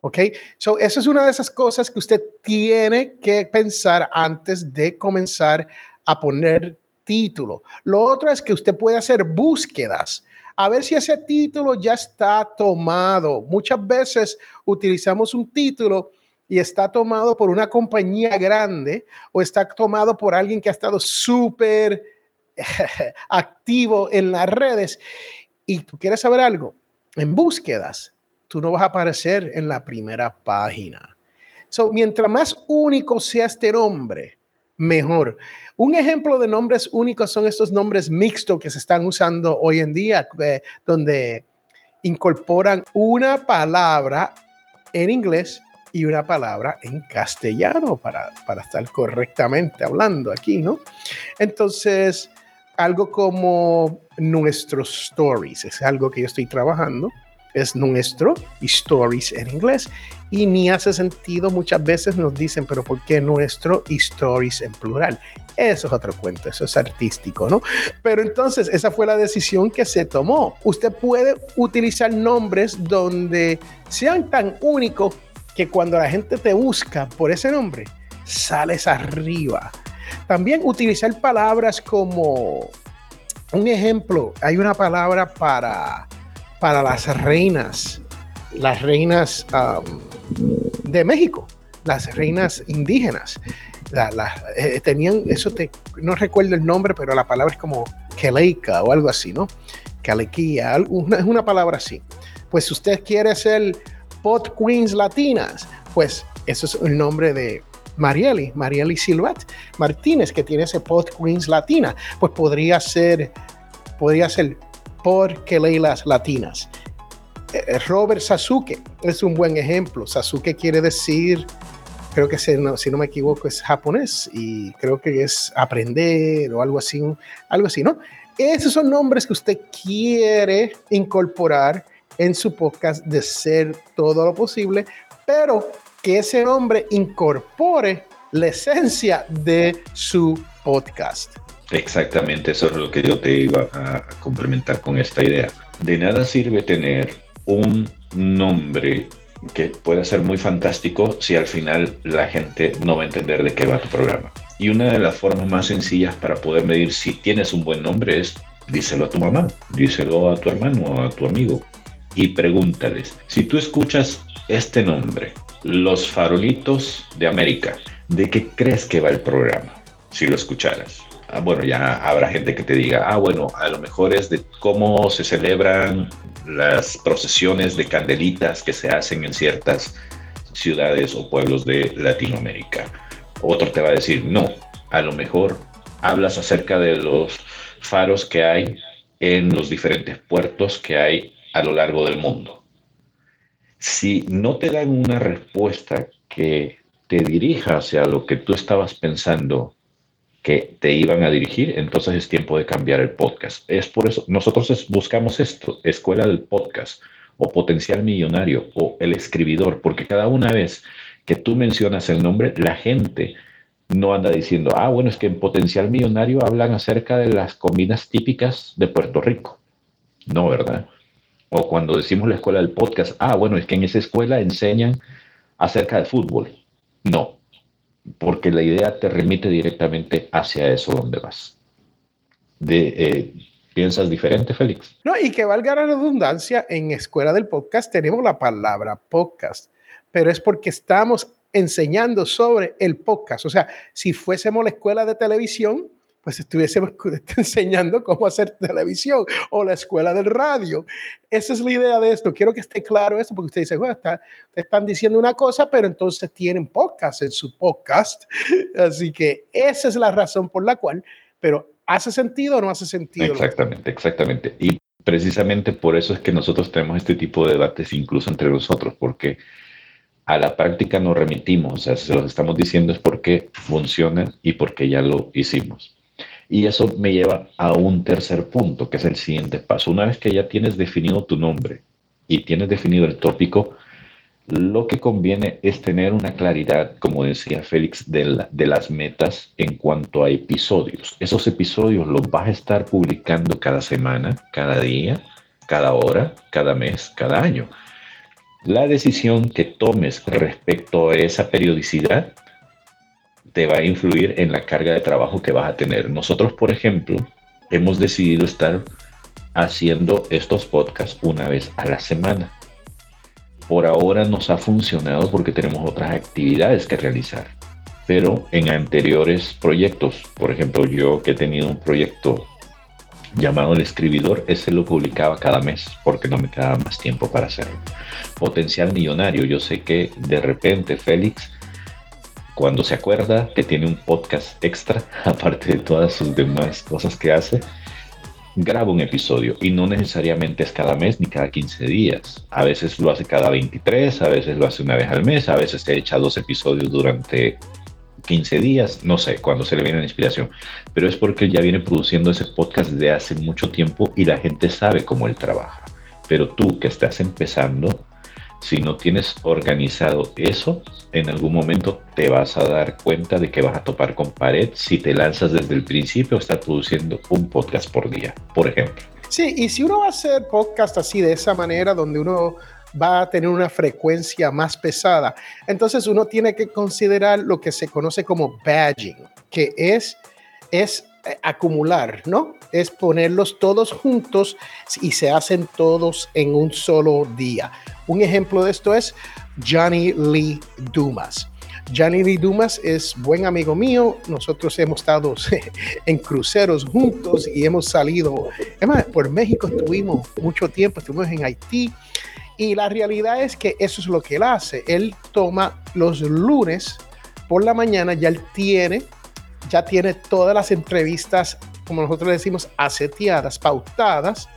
¿Ok? 0.00 0.18
So, 0.58 0.78
eso 0.78 1.00
es 1.00 1.06
una 1.06 1.24
de 1.24 1.30
esas 1.30 1.50
cosas 1.50 1.90
que 1.90 1.98
usted 1.98 2.22
tiene 2.42 3.14
que 3.20 3.46
pensar 3.46 4.08
antes 4.12 4.72
de 4.72 4.96
comenzar 4.96 5.66
a 6.04 6.20
poner 6.20 6.78
título. 7.04 7.62
Lo 7.84 8.00
otro 8.00 8.30
es 8.30 8.40
que 8.40 8.52
usted 8.52 8.76
puede 8.76 8.96
hacer 8.96 9.24
búsquedas 9.24 10.24
a 10.56 10.68
ver 10.68 10.84
si 10.84 10.94
ese 10.94 11.18
título 11.18 11.74
ya 11.74 11.94
está 11.94 12.48
tomado. 12.56 13.42
Muchas 13.42 13.84
veces 13.84 14.38
utilizamos 14.64 15.34
un 15.34 15.50
título 15.50 16.12
y 16.46 16.58
está 16.58 16.90
tomado 16.90 17.36
por 17.36 17.50
una 17.50 17.68
compañía 17.68 18.36
grande 18.38 19.06
o 19.32 19.42
está 19.42 19.66
tomado 19.68 20.16
por 20.16 20.34
alguien 20.34 20.60
que 20.60 20.68
ha 20.68 20.72
estado 20.72 21.00
súper 21.00 22.02
activo 23.28 24.08
en 24.12 24.30
las 24.30 24.48
redes. 24.48 24.98
Y 25.66 25.80
tú 25.80 25.98
quieres 25.98 26.20
saber 26.20 26.40
algo, 26.40 26.76
en 27.16 27.34
búsquedas, 27.34 28.14
tú 28.46 28.60
no 28.60 28.70
vas 28.70 28.82
a 28.82 28.86
aparecer 28.86 29.50
en 29.54 29.66
la 29.66 29.84
primera 29.84 30.36
página. 30.44 31.16
So, 31.68 31.92
mientras 31.92 32.30
más 32.30 32.56
único 32.68 33.18
sea 33.18 33.46
este 33.46 33.72
nombre, 33.72 34.38
mejor. 34.76 35.36
Un 35.76 35.94
ejemplo 35.94 36.38
de 36.38 36.48
nombres 36.48 36.88
únicos 36.92 37.32
son 37.32 37.46
estos 37.46 37.72
nombres 37.72 38.10
mixtos 38.10 38.58
que 38.58 38.70
se 38.70 38.78
están 38.78 39.06
usando 39.06 39.58
hoy 39.58 39.80
en 39.80 39.92
día, 39.92 40.28
eh, 40.40 40.62
donde 40.86 41.44
incorporan 42.02 42.84
una 42.92 43.46
palabra 43.46 44.34
en 44.92 45.10
inglés 45.10 45.60
y 45.92 46.04
una 46.04 46.26
palabra 46.26 46.78
en 46.82 47.00
castellano 47.02 47.96
para, 47.96 48.30
para 48.46 48.62
estar 48.62 48.84
correctamente 48.90 49.84
hablando 49.84 50.32
aquí, 50.32 50.58
¿no? 50.58 50.80
Entonces, 51.38 52.30
algo 52.76 53.10
como 53.10 54.00
nuestros 54.18 54.88
stories 55.04 55.64
es 55.64 55.82
algo 55.82 56.10
que 56.10 56.22
yo 56.22 56.26
estoy 56.26 56.46
trabajando 56.46 57.10
es 57.54 57.74
nuestro 57.74 58.34
y 58.60 58.66
stories 58.66 59.32
en 59.32 59.48
inglés. 59.50 59.88
Y 60.30 60.46
ni 60.46 60.68
hace 60.68 60.92
sentido, 60.92 61.50
muchas 61.50 61.82
veces 61.82 62.16
nos 62.16 62.34
dicen, 62.34 62.66
pero 62.66 62.82
¿por 62.82 63.02
qué 63.04 63.20
nuestro 63.20 63.84
y 63.88 63.96
stories 63.96 64.60
en 64.62 64.72
plural? 64.72 65.18
Eso 65.56 65.86
es 65.86 65.92
otro 65.92 66.12
cuento, 66.12 66.48
eso 66.48 66.64
es 66.64 66.76
artístico, 66.76 67.48
¿no? 67.48 67.62
Pero 68.02 68.22
entonces 68.22 68.68
esa 68.68 68.90
fue 68.90 69.06
la 69.06 69.16
decisión 69.16 69.70
que 69.70 69.84
se 69.84 70.04
tomó. 70.04 70.56
Usted 70.64 70.92
puede 70.92 71.36
utilizar 71.56 72.12
nombres 72.12 72.76
donde 72.82 73.60
sean 73.88 74.28
tan 74.30 74.56
únicos 74.60 75.14
que 75.54 75.68
cuando 75.68 75.96
la 75.96 76.10
gente 76.10 76.36
te 76.36 76.52
busca 76.52 77.08
por 77.08 77.30
ese 77.30 77.52
nombre, 77.52 77.84
sales 78.24 78.88
arriba. 78.88 79.70
También 80.26 80.60
utilizar 80.64 81.20
palabras 81.20 81.80
como, 81.80 82.70
un 83.52 83.68
ejemplo, 83.68 84.34
hay 84.40 84.56
una 84.56 84.74
palabra 84.74 85.32
para 85.32 86.08
para 86.64 86.82
las 86.82 87.14
reinas, 87.22 88.00
las 88.54 88.80
reinas 88.80 89.46
de 90.84 91.04
México, 91.04 91.46
las 91.84 92.14
reinas 92.16 92.64
indígenas. 92.68 93.38
Eh, 94.56 94.80
tenían, 94.80 95.24
eso 95.26 95.50
te, 95.50 95.70
no 96.00 96.14
recuerdo 96.14 96.54
el 96.54 96.64
nombre, 96.64 96.94
pero 96.94 97.14
la 97.14 97.26
palabra 97.26 97.52
es 97.52 97.60
como 97.60 97.84
Keleika 98.16 98.82
o 98.82 98.92
algo 98.92 99.10
así, 99.10 99.34
¿no? 99.34 99.46
Kalequía, 100.00 100.76
es 100.76 101.24
una 101.24 101.44
palabra 101.44 101.76
así. 101.76 102.00
Pues 102.48 102.64
si 102.64 102.72
usted 102.72 103.04
quiere 103.04 103.34
ser 103.34 103.76
pot 104.22 104.56
queens 104.56 104.94
latinas, 104.94 105.68
pues 105.92 106.24
eso 106.46 106.64
es 106.64 106.78
el 106.80 106.96
nombre 106.96 107.34
de 107.34 107.62
Marieli, 107.98 108.52
Marieli 108.54 108.96
Silvat 108.96 109.42
Martínez, 109.76 110.32
que 110.32 110.42
tiene 110.42 110.62
ese 110.62 110.80
pot 110.80 111.14
queens 111.14 111.46
latina, 111.46 111.94
pues 112.18 112.32
podría 112.32 112.80
ser, 112.80 113.34
podría 113.98 114.30
ser 114.30 114.56
porque 115.04 115.60
las 115.60 116.06
latinas. 116.06 116.68
Eh, 117.52 117.62
eh, 117.68 117.78
Robert 117.86 118.20
Sasuke 118.20 118.82
es 119.02 119.22
un 119.22 119.34
buen 119.34 119.56
ejemplo. 119.56 120.06
Sasuke 120.06 120.56
quiere 120.56 120.80
decir, 120.80 121.46
creo 122.14 122.26
que 122.26 122.38
si 122.38 122.56
no, 122.56 122.76
si 122.76 122.90
no 122.90 122.98
me 122.98 123.06
equivoco 123.06 123.46
es 123.46 123.62
japonés 123.62 124.28
y 124.32 124.72
creo 124.72 125.00
que 125.00 125.22
es 125.22 125.52
aprender 125.54 126.52
o 126.54 126.62
algo 126.62 126.78
así, 126.78 127.02
algo 127.50 127.66
así, 127.66 127.84
¿no? 127.84 127.98
Esos 128.38 128.72
son 128.72 128.90
nombres 128.90 129.26
que 129.26 129.34
usted 129.34 129.60
quiere 129.84 130.72
incorporar 130.90 131.84
en 132.16 132.34
su 132.34 132.54
podcast 132.54 133.04
de 133.04 133.20
ser 133.20 133.76
todo 133.94 134.24
lo 134.24 134.34
posible, 134.34 134.86
pero 135.26 135.70
que 136.02 136.18
ese 136.18 136.44
nombre 136.44 136.86
incorpore 136.90 138.04
la 138.32 138.46
esencia 138.48 139.26
de 139.28 139.82
su 139.92 140.42
podcast. 140.64 141.43
Exactamente, 141.74 142.52
eso 142.52 142.66
es 142.66 142.76
lo 142.76 142.90
que 142.90 143.02
yo 143.02 143.18
te 143.18 143.32
iba 143.32 143.68
a 143.72 144.06
complementar 144.20 144.80
con 144.80 144.96
esta 144.96 145.22
idea. 145.22 145.48
De 145.80 145.98
nada 145.98 146.24
sirve 146.24 146.62
tener 146.62 147.14
un 147.46 147.88
nombre 148.14 149.08
que 149.52 149.66
pueda 149.66 150.04
ser 150.04 150.20
muy 150.20 150.38
fantástico 150.38 151.16
si 151.20 151.36
al 151.36 151.46
final 151.46 151.96
la 152.04 152.28
gente 152.28 152.72
no 152.84 152.96
va 152.96 153.02
a 153.02 153.06
entender 153.06 153.42
de 153.42 153.54
qué 153.54 153.66
va 153.66 153.80
tu 153.80 153.88
programa. 153.88 154.32
Y 154.58 154.68
una 154.68 154.92
de 154.92 155.00
las 155.00 155.16
formas 155.16 155.50
más 155.50 155.66
sencillas 155.66 156.14
para 156.14 156.36
poder 156.36 156.64
medir 156.64 156.92
si 156.92 157.12
tienes 157.12 157.52
un 157.52 157.64
buen 157.64 157.82
nombre 157.82 158.20
es 158.20 158.34
díselo 158.68 159.06
a 159.06 159.10
tu 159.10 159.18
mamá, 159.18 159.48
díselo 159.70 160.30
a 160.30 160.36
tu 160.36 160.50
hermano 160.50 161.02
a 161.02 161.10
tu 161.10 161.26
amigo 161.26 161.60
y 162.14 162.28
pregúntales, 162.28 163.14
si 163.26 163.42
tú 163.42 163.58
escuchas 163.58 164.24
este 164.48 164.84
nombre, 164.84 165.32
Los 165.64 166.06
Farolitos 166.06 167.04
de 167.16 167.26
América, 167.26 167.76
¿de 168.08 168.30
qué 168.30 168.46
crees 168.46 168.84
que 168.84 169.00
va 169.00 169.10
el 169.10 169.20
programa? 169.20 169.74
Si 170.10 170.26
lo 170.26 170.36
escucharas. 170.36 171.02
Ah, 171.34 171.40
bueno, 171.40 171.64
ya 171.64 171.96
habrá 171.96 172.28
gente 172.28 172.54
que 172.54 172.62
te 172.62 172.74
diga, 172.74 173.08
ah, 173.08 173.16
bueno, 173.16 173.48
a 173.56 173.68
lo 173.68 173.80
mejor 173.80 174.14
es 174.14 174.30
de 174.30 174.40
cómo 174.60 175.10
se 175.10 175.24
celebran 175.24 176.08
las 176.46 176.96
procesiones 176.98 177.76
de 177.76 177.86
candelitas 177.86 178.62
que 178.62 178.72
se 178.72 178.88
hacen 178.88 179.24
en 179.24 179.34
ciertas 179.34 179.96
ciudades 180.52 181.12
o 181.16 181.28
pueblos 181.28 181.64
de 181.64 181.92
Latinoamérica. 181.96 182.84
Otro 183.42 183.72
te 183.72 183.80
va 183.80 183.88
a 183.88 183.94
decir, 183.94 184.24
no, 184.24 184.48
a 184.90 185.02
lo 185.02 185.10
mejor 185.10 185.58
hablas 186.02 186.38
acerca 186.38 186.78
de 186.78 186.98
los 186.98 187.36
faros 187.80 188.24
que 188.24 188.44
hay 188.44 188.76
en 189.18 189.52
los 189.52 189.68
diferentes 189.68 190.18
puertos 190.18 190.78
que 190.78 190.98
hay 190.98 191.34
a 191.52 191.64
lo 191.64 191.72
largo 191.72 192.06
del 192.06 192.18
mundo. 192.18 192.62
Si 193.78 194.24
no 194.28 194.56
te 194.58 194.70
dan 194.70 194.90
una 194.90 195.18
respuesta 195.18 196.06
que 196.28 196.78
te 197.08 197.18
dirija 197.24 197.78
hacia 197.78 198.04
lo 198.04 198.24
que 198.24 198.36
tú 198.36 198.54
estabas 198.54 198.94
pensando 198.94 199.73
que 200.44 200.76
te 200.78 200.92
iban 200.92 201.22
a 201.22 201.30
dirigir, 201.30 201.78
entonces 201.78 202.14
es 202.16 202.28
tiempo 202.28 202.58
de 202.58 202.66
cambiar 202.66 203.00
el 203.00 203.12
podcast. 203.12 203.64
Es 203.66 203.88
por 203.88 204.06
eso, 204.06 204.26
nosotros 204.28 204.86
buscamos 204.90 205.40
esto, 205.40 205.80
escuela 205.82 206.26
del 206.26 206.40
podcast 206.40 207.02
o 207.38 207.50
potencial 207.50 208.02
millonario 208.02 208.66
o 208.74 208.98
el 209.00 209.12
escribidor, 209.12 209.80
porque 209.80 210.06
cada 210.06 210.28
una 210.28 210.52
vez 210.52 210.84
que 211.24 211.34
tú 211.34 211.56
mencionas 211.56 212.10
el 212.10 212.22
nombre, 212.22 212.52
la 212.58 212.76
gente 212.76 213.36
no 213.88 214.12
anda 214.12 214.30
diciendo, 214.30 214.74
ah, 214.76 214.90
bueno, 214.90 215.08
es 215.08 215.16
que 215.16 215.28
en 215.28 215.40
potencial 215.40 215.90
millonario 215.90 216.44
hablan 216.44 216.72
acerca 216.72 217.16
de 217.16 217.32
las 217.32 217.54
comidas 217.54 218.10
típicas 218.10 218.74
de 218.76 218.88
Puerto 218.88 219.22
Rico. 219.22 219.58
No, 220.26 220.50
¿verdad? 220.50 220.88
O 221.48 221.66
cuando 221.68 221.96
decimos 221.96 222.28
la 222.28 222.34
escuela 222.34 222.60
del 222.60 222.72
podcast, 222.72 223.16
ah, 223.18 223.34
bueno, 223.34 223.56
es 223.56 223.64
que 223.64 223.76
en 223.76 223.84
esa 223.84 223.98
escuela 223.98 224.40
enseñan 224.40 225.00
acerca 225.56 225.96
de 225.96 226.04
fútbol. 226.04 226.50
No, 227.02 227.38
porque 228.18 228.50
la 228.50 228.62
idea 228.62 228.98
te 228.98 229.08
remite 229.08 229.48
directamente 229.48 230.28
hacia 230.32 230.68
eso 230.68 230.92
donde 230.92 231.18
vas. 231.18 231.56
De, 232.58 232.94
eh, 232.96 233.34
¿Piensas 233.74 234.08
diferente, 234.08 234.54
Félix? 234.54 234.96
No, 235.04 235.14
y 235.20 235.30
que 235.30 235.44
valga 235.44 235.74
la 235.74 235.86
redundancia, 235.86 236.64
en 236.68 236.92
Escuela 236.92 237.32
del 237.32 237.48
Podcast 237.48 237.90
tenemos 237.90 238.22
la 238.22 238.38
palabra 238.38 238.96
podcast, 238.96 239.70
pero 240.12 240.30
es 240.30 240.40
porque 240.40 240.70
estamos 240.70 241.26
enseñando 241.52 242.24
sobre 242.24 242.76
el 242.78 242.96
podcast. 242.96 243.46
O 243.46 243.50
sea, 243.50 243.68
si 243.92 244.12
fuésemos 244.12 244.62
la 244.62 244.70
escuela 244.70 245.04
de 245.04 245.14
televisión, 245.16 245.88
pues 246.24 246.40
estuviésemos 246.40 246.92
enseñando 247.36 248.02
cómo 248.02 248.26
hacer 248.26 248.56
televisión 248.58 249.24
o 249.50 249.62
la 249.62 249.74
escuela 249.74 250.14
del 250.14 250.24
radio. 250.24 250.86
Esa 251.30 251.52
es 251.52 251.60
la 251.60 251.72
idea 251.72 252.00
de 252.00 252.12
esto. 252.12 252.32
Quiero 252.32 252.54
que 252.54 252.60
esté 252.60 252.82
claro 252.82 253.20
esto 253.20 253.34
porque 253.34 253.46
ustedes 253.46 253.68
dicen, 253.68 253.78
bueno, 253.78 253.92
está, 253.92 254.20
están 254.54 254.86
diciendo 254.86 255.18
una 255.18 255.34
cosa, 255.34 255.68
pero 255.70 255.86
entonces 255.86 256.32
tienen 256.32 256.66
podcast 256.66 257.22
en 257.22 257.30
su 257.30 257.56
podcast. 257.56 258.24
Así 258.74 259.12
que 259.12 259.44
esa 259.52 259.88
es 259.88 259.96
la 259.96 260.10
razón 260.10 260.48
por 260.48 260.64
la 260.64 260.76
cual, 260.76 261.04
pero 261.38 261.70
¿hace 261.86 262.10
sentido 262.10 262.56
o 262.56 262.60
no 262.62 262.70
hace 262.70 262.86
sentido? 262.86 263.26
Exactamente, 263.26 263.90
exactamente. 263.90 264.56
Y 264.58 264.78
precisamente 265.04 265.74
por 265.74 265.96
eso 265.96 266.14
es 266.14 266.20
que 266.20 266.32
nosotros 266.32 266.72
tenemos 266.72 266.96
este 266.96 267.14
tipo 267.14 267.46
de 267.46 267.52
debates 267.52 267.92
incluso 267.92 268.30
entre 268.30 268.48
nosotros, 268.48 268.94
porque 268.98 269.36
a 270.24 270.38
la 270.38 270.56
práctica 270.56 270.98
nos 270.98 271.18
remitimos, 271.18 271.74
o 271.74 271.76
sea, 271.76 271.96
se 271.96 272.14
los 272.14 272.24
estamos 272.24 272.56
diciendo 272.56 272.94
es 272.94 272.98
porque 272.98 273.50
funciona 273.52 274.32
y 274.40 274.54
porque 274.54 274.88
ya 274.88 275.02
lo 275.02 275.30
hicimos. 275.34 275.94
Y 276.48 276.66
eso 276.66 276.94
me 276.98 277.12
lleva 277.12 277.48
a 277.56 277.72
un 277.72 278.04
tercer 278.04 278.48
punto, 278.48 278.90
que 278.90 278.98
es 278.98 279.04
el 279.04 279.16
siguiente 279.16 279.58
paso. 279.58 279.90
Una 279.90 280.06
vez 280.06 280.18
que 280.18 280.30
ya 280.30 280.48
tienes 280.48 280.76
definido 280.76 281.24
tu 281.24 281.36
nombre 281.36 281.82
y 282.28 282.40
tienes 282.40 282.68
definido 282.68 283.04
el 283.06 283.16
tópico, 283.16 283.76
lo 284.46 284.86
que 284.86 285.00
conviene 285.00 285.58
es 285.62 285.80
tener 285.80 286.12
una 286.12 286.34
claridad, 286.34 286.98
como 286.98 287.24
decía 287.24 287.62
Félix, 287.62 288.10
de, 288.10 288.46
de, 288.50 288.66
las 288.66 288.90
metas 288.90 289.54
en 289.56 289.76
cuanto 289.76 290.22
a 290.22 290.30
episodios. 290.30 291.16
Esos 291.18 291.46
episodios 291.46 292.06
los 292.06 292.30
vas 292.30 292.48
a 292.48 292.50
estar 292.50 292.84
publicando 292.84 293.58
cada 293.58 293.80
semana, 293.80 294.36
cada 294.52 294.80
día, 294.80 295.22
cada 295.66 295.94
hora, 295.94 296.34
cada 296.50 296.74
mes, 296.74 297.10
cada 297.16 297.40
año. 297.40 297.68
La 298.64 298.86
decisión 298.86 299.48
que 299.48 299.64
tomes 299.64 300.22
respecto 300.26 301.10
a 301.10 301.14
esa 301.14 301.50
periodicidad 301.50 302.34
te 303.54 303.66
va 303.66 303.76
a 303.76 303.84
influir 303.84 304.34
en 304.36 304.52
la 304.52 304.66
carga 304.66 304.92
de 304.92 305.00
trabajo 305.00 305.40
que 305.40 305.52
vas 305.52 305.70
a 305.70 305.76
tener. 305.76 306.10
Nosotros, 306.10 306.52
por 306.52 306.72
ejemplo, 306.72 307.16
hemos 307.70 307.98
decidido 307.98 308.44
estar 308.44 308.82
haciendo 309.54 310.24
estos 310.28 310.66
podcasts 310.66 311.18
una 311.22 311.48
vez 311.48 311.70
a 311.76 311.86
la 311.86 312.00
semana. 312.00 312.50
Por 313.68 313.86
ahora 313.86 314.24
nos 314.24 314.50
ha 314.50 314.58
funcionado 314.58 315.30
porque 315.30 315.52
tenemos 315.52 315.88
otras 315.88 316.10
actividades 316.10 316.86
que 316.86 316.96
realizar. 316.96 317.46
Pero 318.08 318.44
en 318.50 318.70
anteriores 318.70 319.54
proyectos, 319.58 320.22
por 320.34 320.50
ejemplo, 320.50 320.84
yo 320.84 321.22
que 321.22 321.30
he 321.30 321.34
tenido 321.34 321.68
un 321.68 321.78
proyecto 321.78 322.44
llamado 323.36 323.72
El 323.72 323.80
Escribidor, 323.80 324.44
ese 324.48 324.72
lo 324.72 324.84
publicaba 324.84 325.38
cada 325.38 325.60
mes 325.60 325.86
porque 326.02 326.28
no 326.28 326.38
me 326.38 326.50
quedaba 326.50 326.76
más 326.78 326.98
tiempo 326.98 327.30
para 327.30 327.46
hacerlo. 327.46 327.78
Potencial 328.36 328.92
millonario, 328.92 329.44
yo 329.44 329.60
sé 329.60 329.82
que 329.82 330.10
de 330.16 330.40
repente 330.40 330.96
Félix 330.96 331.53
cuando 332.54 332.84
se 332.84 332.94
acuerda 332.94 333.50
que 333.54 333.62
tiene 333.62 333.86
un 333.86 333.96
podcast 333.96 334.62
extra, 334.64 335.02
aparte 335.24 335.72
de 335.74 335.78
todas 335.78 336.12
sus 336.12 336.34
demás 336.34 336.82
cosas 336.82 337.16
que 337.16 337.32
hace, 337.32 337.60
graba 338.56 338.92
un 338.92 339.00
episodio 339.00 339.56
y 339.60 339.70
no 339.70 339.86
necesariamente 339.86 340.62
es 340.62 340.72
cada 340.72 340.94
mes 340.94 341.20
ni 341.20 341.26
cada 341.26 341.50
15 341.50 341.86
días. 341.86 342.46
A 342.50 342.64
veces 342.64 342.98
lo 342.98 343.10
hace 343.10 343.24
cada 343.24 343.50
23, 343.50 344.22
a 344.22 344.28
veces 344.28 344.56
lo 344.56 344.66
hace 344.66 344.82
una 344.82 344.96
vez 344.96 345.08
al 345.08 345.24
mes, 345.24 345.48
a 345.48 345.56
veces 345.56 345.82
se 345.82 345.96
echa 345.96 346.18
dos 346.18 346.36
episodios 346.36 346.90
durante 346.90 347.58
15 348.26 348.58
días, 348.60 349.04
no 349.04 349.18
sé, 349.18 349.36
cuando 349.36 349.64
se 349.64 349.76
le 349.76 349.82
viene 349.82 349.98
la 349.98 350.04
inspiración, 350.04 350.50
pero 350.94 351.08
es 351.08 351.16
porque 351.16 351.50
ya 351.50 351.60
viene 351.60 351.80
produciendo 351.80 352.30
ese 352.30 352.46
podcast 352.46 352.90
de 352.92 353.10
hace 353.10 353.34
mucho 353.34 353.70
tiempo 353.70 354.12
y 354.16 354.24
la 354.24 354.38
gente 354.38 354.70
sabe 354.70 355.04
cómo 355.04 355.26
él 355.26 355.34
trabaja. 355.34 355.84
Pero 356.28 356.48
tú 356.50 356.78
que 356.78 356.88
estás 356.88 357.20
empezando, 357.20 358.06
si 358.64 358.78
no 358.78 358.96
tienes 358.96 359.34
organizado 359.42 360.32
eso, 360.36 360.82
en 361.12 361.28
algún 361.28 361.52
momento 361.52 362.00
te 362.14 362.30
vas 362.30 362.56
a 362.56 362.64
dar 362.64 362.96
cuenta 362.96 363.38
de 363.38 363.50
que 363.50 363.60
vas 363.60 363.76
a 363.76 363.84
topar 363.84 364.14
con 364.14 364.32
pared 364.32 364.70
si 364.72 364.96
te 364.98 365.12
lanzas 365.12 365.52
desde 365.52 365.74
el 365.74 365.84
principio 365.84 366.38
a 366.38 366.40
estar 366.40 366.60
produciendo 366.60 367.20
un 367.28 367.50
podcast 367.50 367.90
por 367.90 368.08
día, 368.08 368.34
por 368.54 368.66
ejemplo. 368.66 369.04
Sí, 369.28 369.54
y 369.58 369.68
si 369.68 369.82
uno 369.82 370.00
va 370.00 370.06
a 370.06 370.08
hacer 370.08 370.48
podcast 370.48 370.96
así 370.96 371.20
de 371.20 371.32
esa 371.32 371.52
manera, 371.52 371.92
donde 371.92 372.18
uno 372.18 372.56
va 373.00 373.20
a 373.20 373.30
tener 373.30 373.50
una 373.50 373.68
frecuencia 373.68 374.50
más 374.50 374.78
pesada, 374.78 375.34
entonces 375.66 376.06
uno 376.06 376.24
tiene 376.24 376.54
que 376.54 376.68
considerar 376.68 377.40
lo 377.40 377.60
que 377.60 377.70
se 377.70 377.88
conoce 377.88 378.24
como 378.24 378.58
badging, 378.64 379.28
que 379.50 379.74
es, 379.76 380.16
es 380.70 381.04
acumular, 381.42 382.22
¿no? 382.26 382.54
Es 382.72 382.90
ponerlos 382.90 383.58
todos 383.58 383.92
juntos 383.92 384.56
y 385.00 385.12
se 385.12 385.30
hacen 385.30 385.68
todos 385.76 386.28
en 386.34 386.54
un 386.54 386.72
solo 386.72 387.26
día. 387.36 387.72
Un 388.06 388.22
ejemplo 388.22 388.64
de 388.64 388.70
esto 388.70 388.94
es 388.94 389.14
Johnny 389.66 390.12
Lee 390.12 390.60
Dumas. 390.92 391.48
Johnny 391.94 392.22
Lee 392.22 392.36
Dumas 392.36 392.80
es 392.82 393.14
buen 393.18 393.46
amigo 393.46 393.74
mío. 393.74 394.18
Nosotros 394.28 394.78
hemos 394.78 395.00
estado 395.00 395.34
en 396.06 396.18
cruceros 396.18 396.84
juntos 396.84 397.48
y 397.52 397.64
hemos 397.64 397.86
salido. 397.86 398.48
Además, 398.78 399.04
por 399.04 399.28
México 399.30 399.66
estuvimos 399.66 400.28
mucho 400.40 400.68
tiempo, 400.68 401.00
estuvimos 401.00 401.28
en 401.28 401.44
Haití. 401.44 401.92
Y 402.56 402.74
la 402.74 402.88
realidad 402.88 403.42
es 403.42 403.56
que 403.56 403.74
eso 403.78 404.00
es 404.00 404.06
lo 404.06 404.22
que 404.22 404.36
él 404.36 404.42
hace. 404.44 404.84
Él 404.86 405.14
toma 405.32 405.82
los 405.94 406.20
lunes 406.20 406.98
por 407.48 407.64
la 407.64 407.74
mañana, 407.74 408.14
ya 408.14 408.28
él 408.28 408.40
tiene, 408.54 409.02
ya 409.68 409.84
tiene 409.84 410.14
todas 410.14 410.54
las 410.54 410.70
entrevistas, 410.70 411.58
como 411.86 412.02
nosotros 412.02 412.28
le 412.28 412.32
decimos, 412.34 412.68
aseteadas, 412.76 413.58
pautadas, 413.58 414.48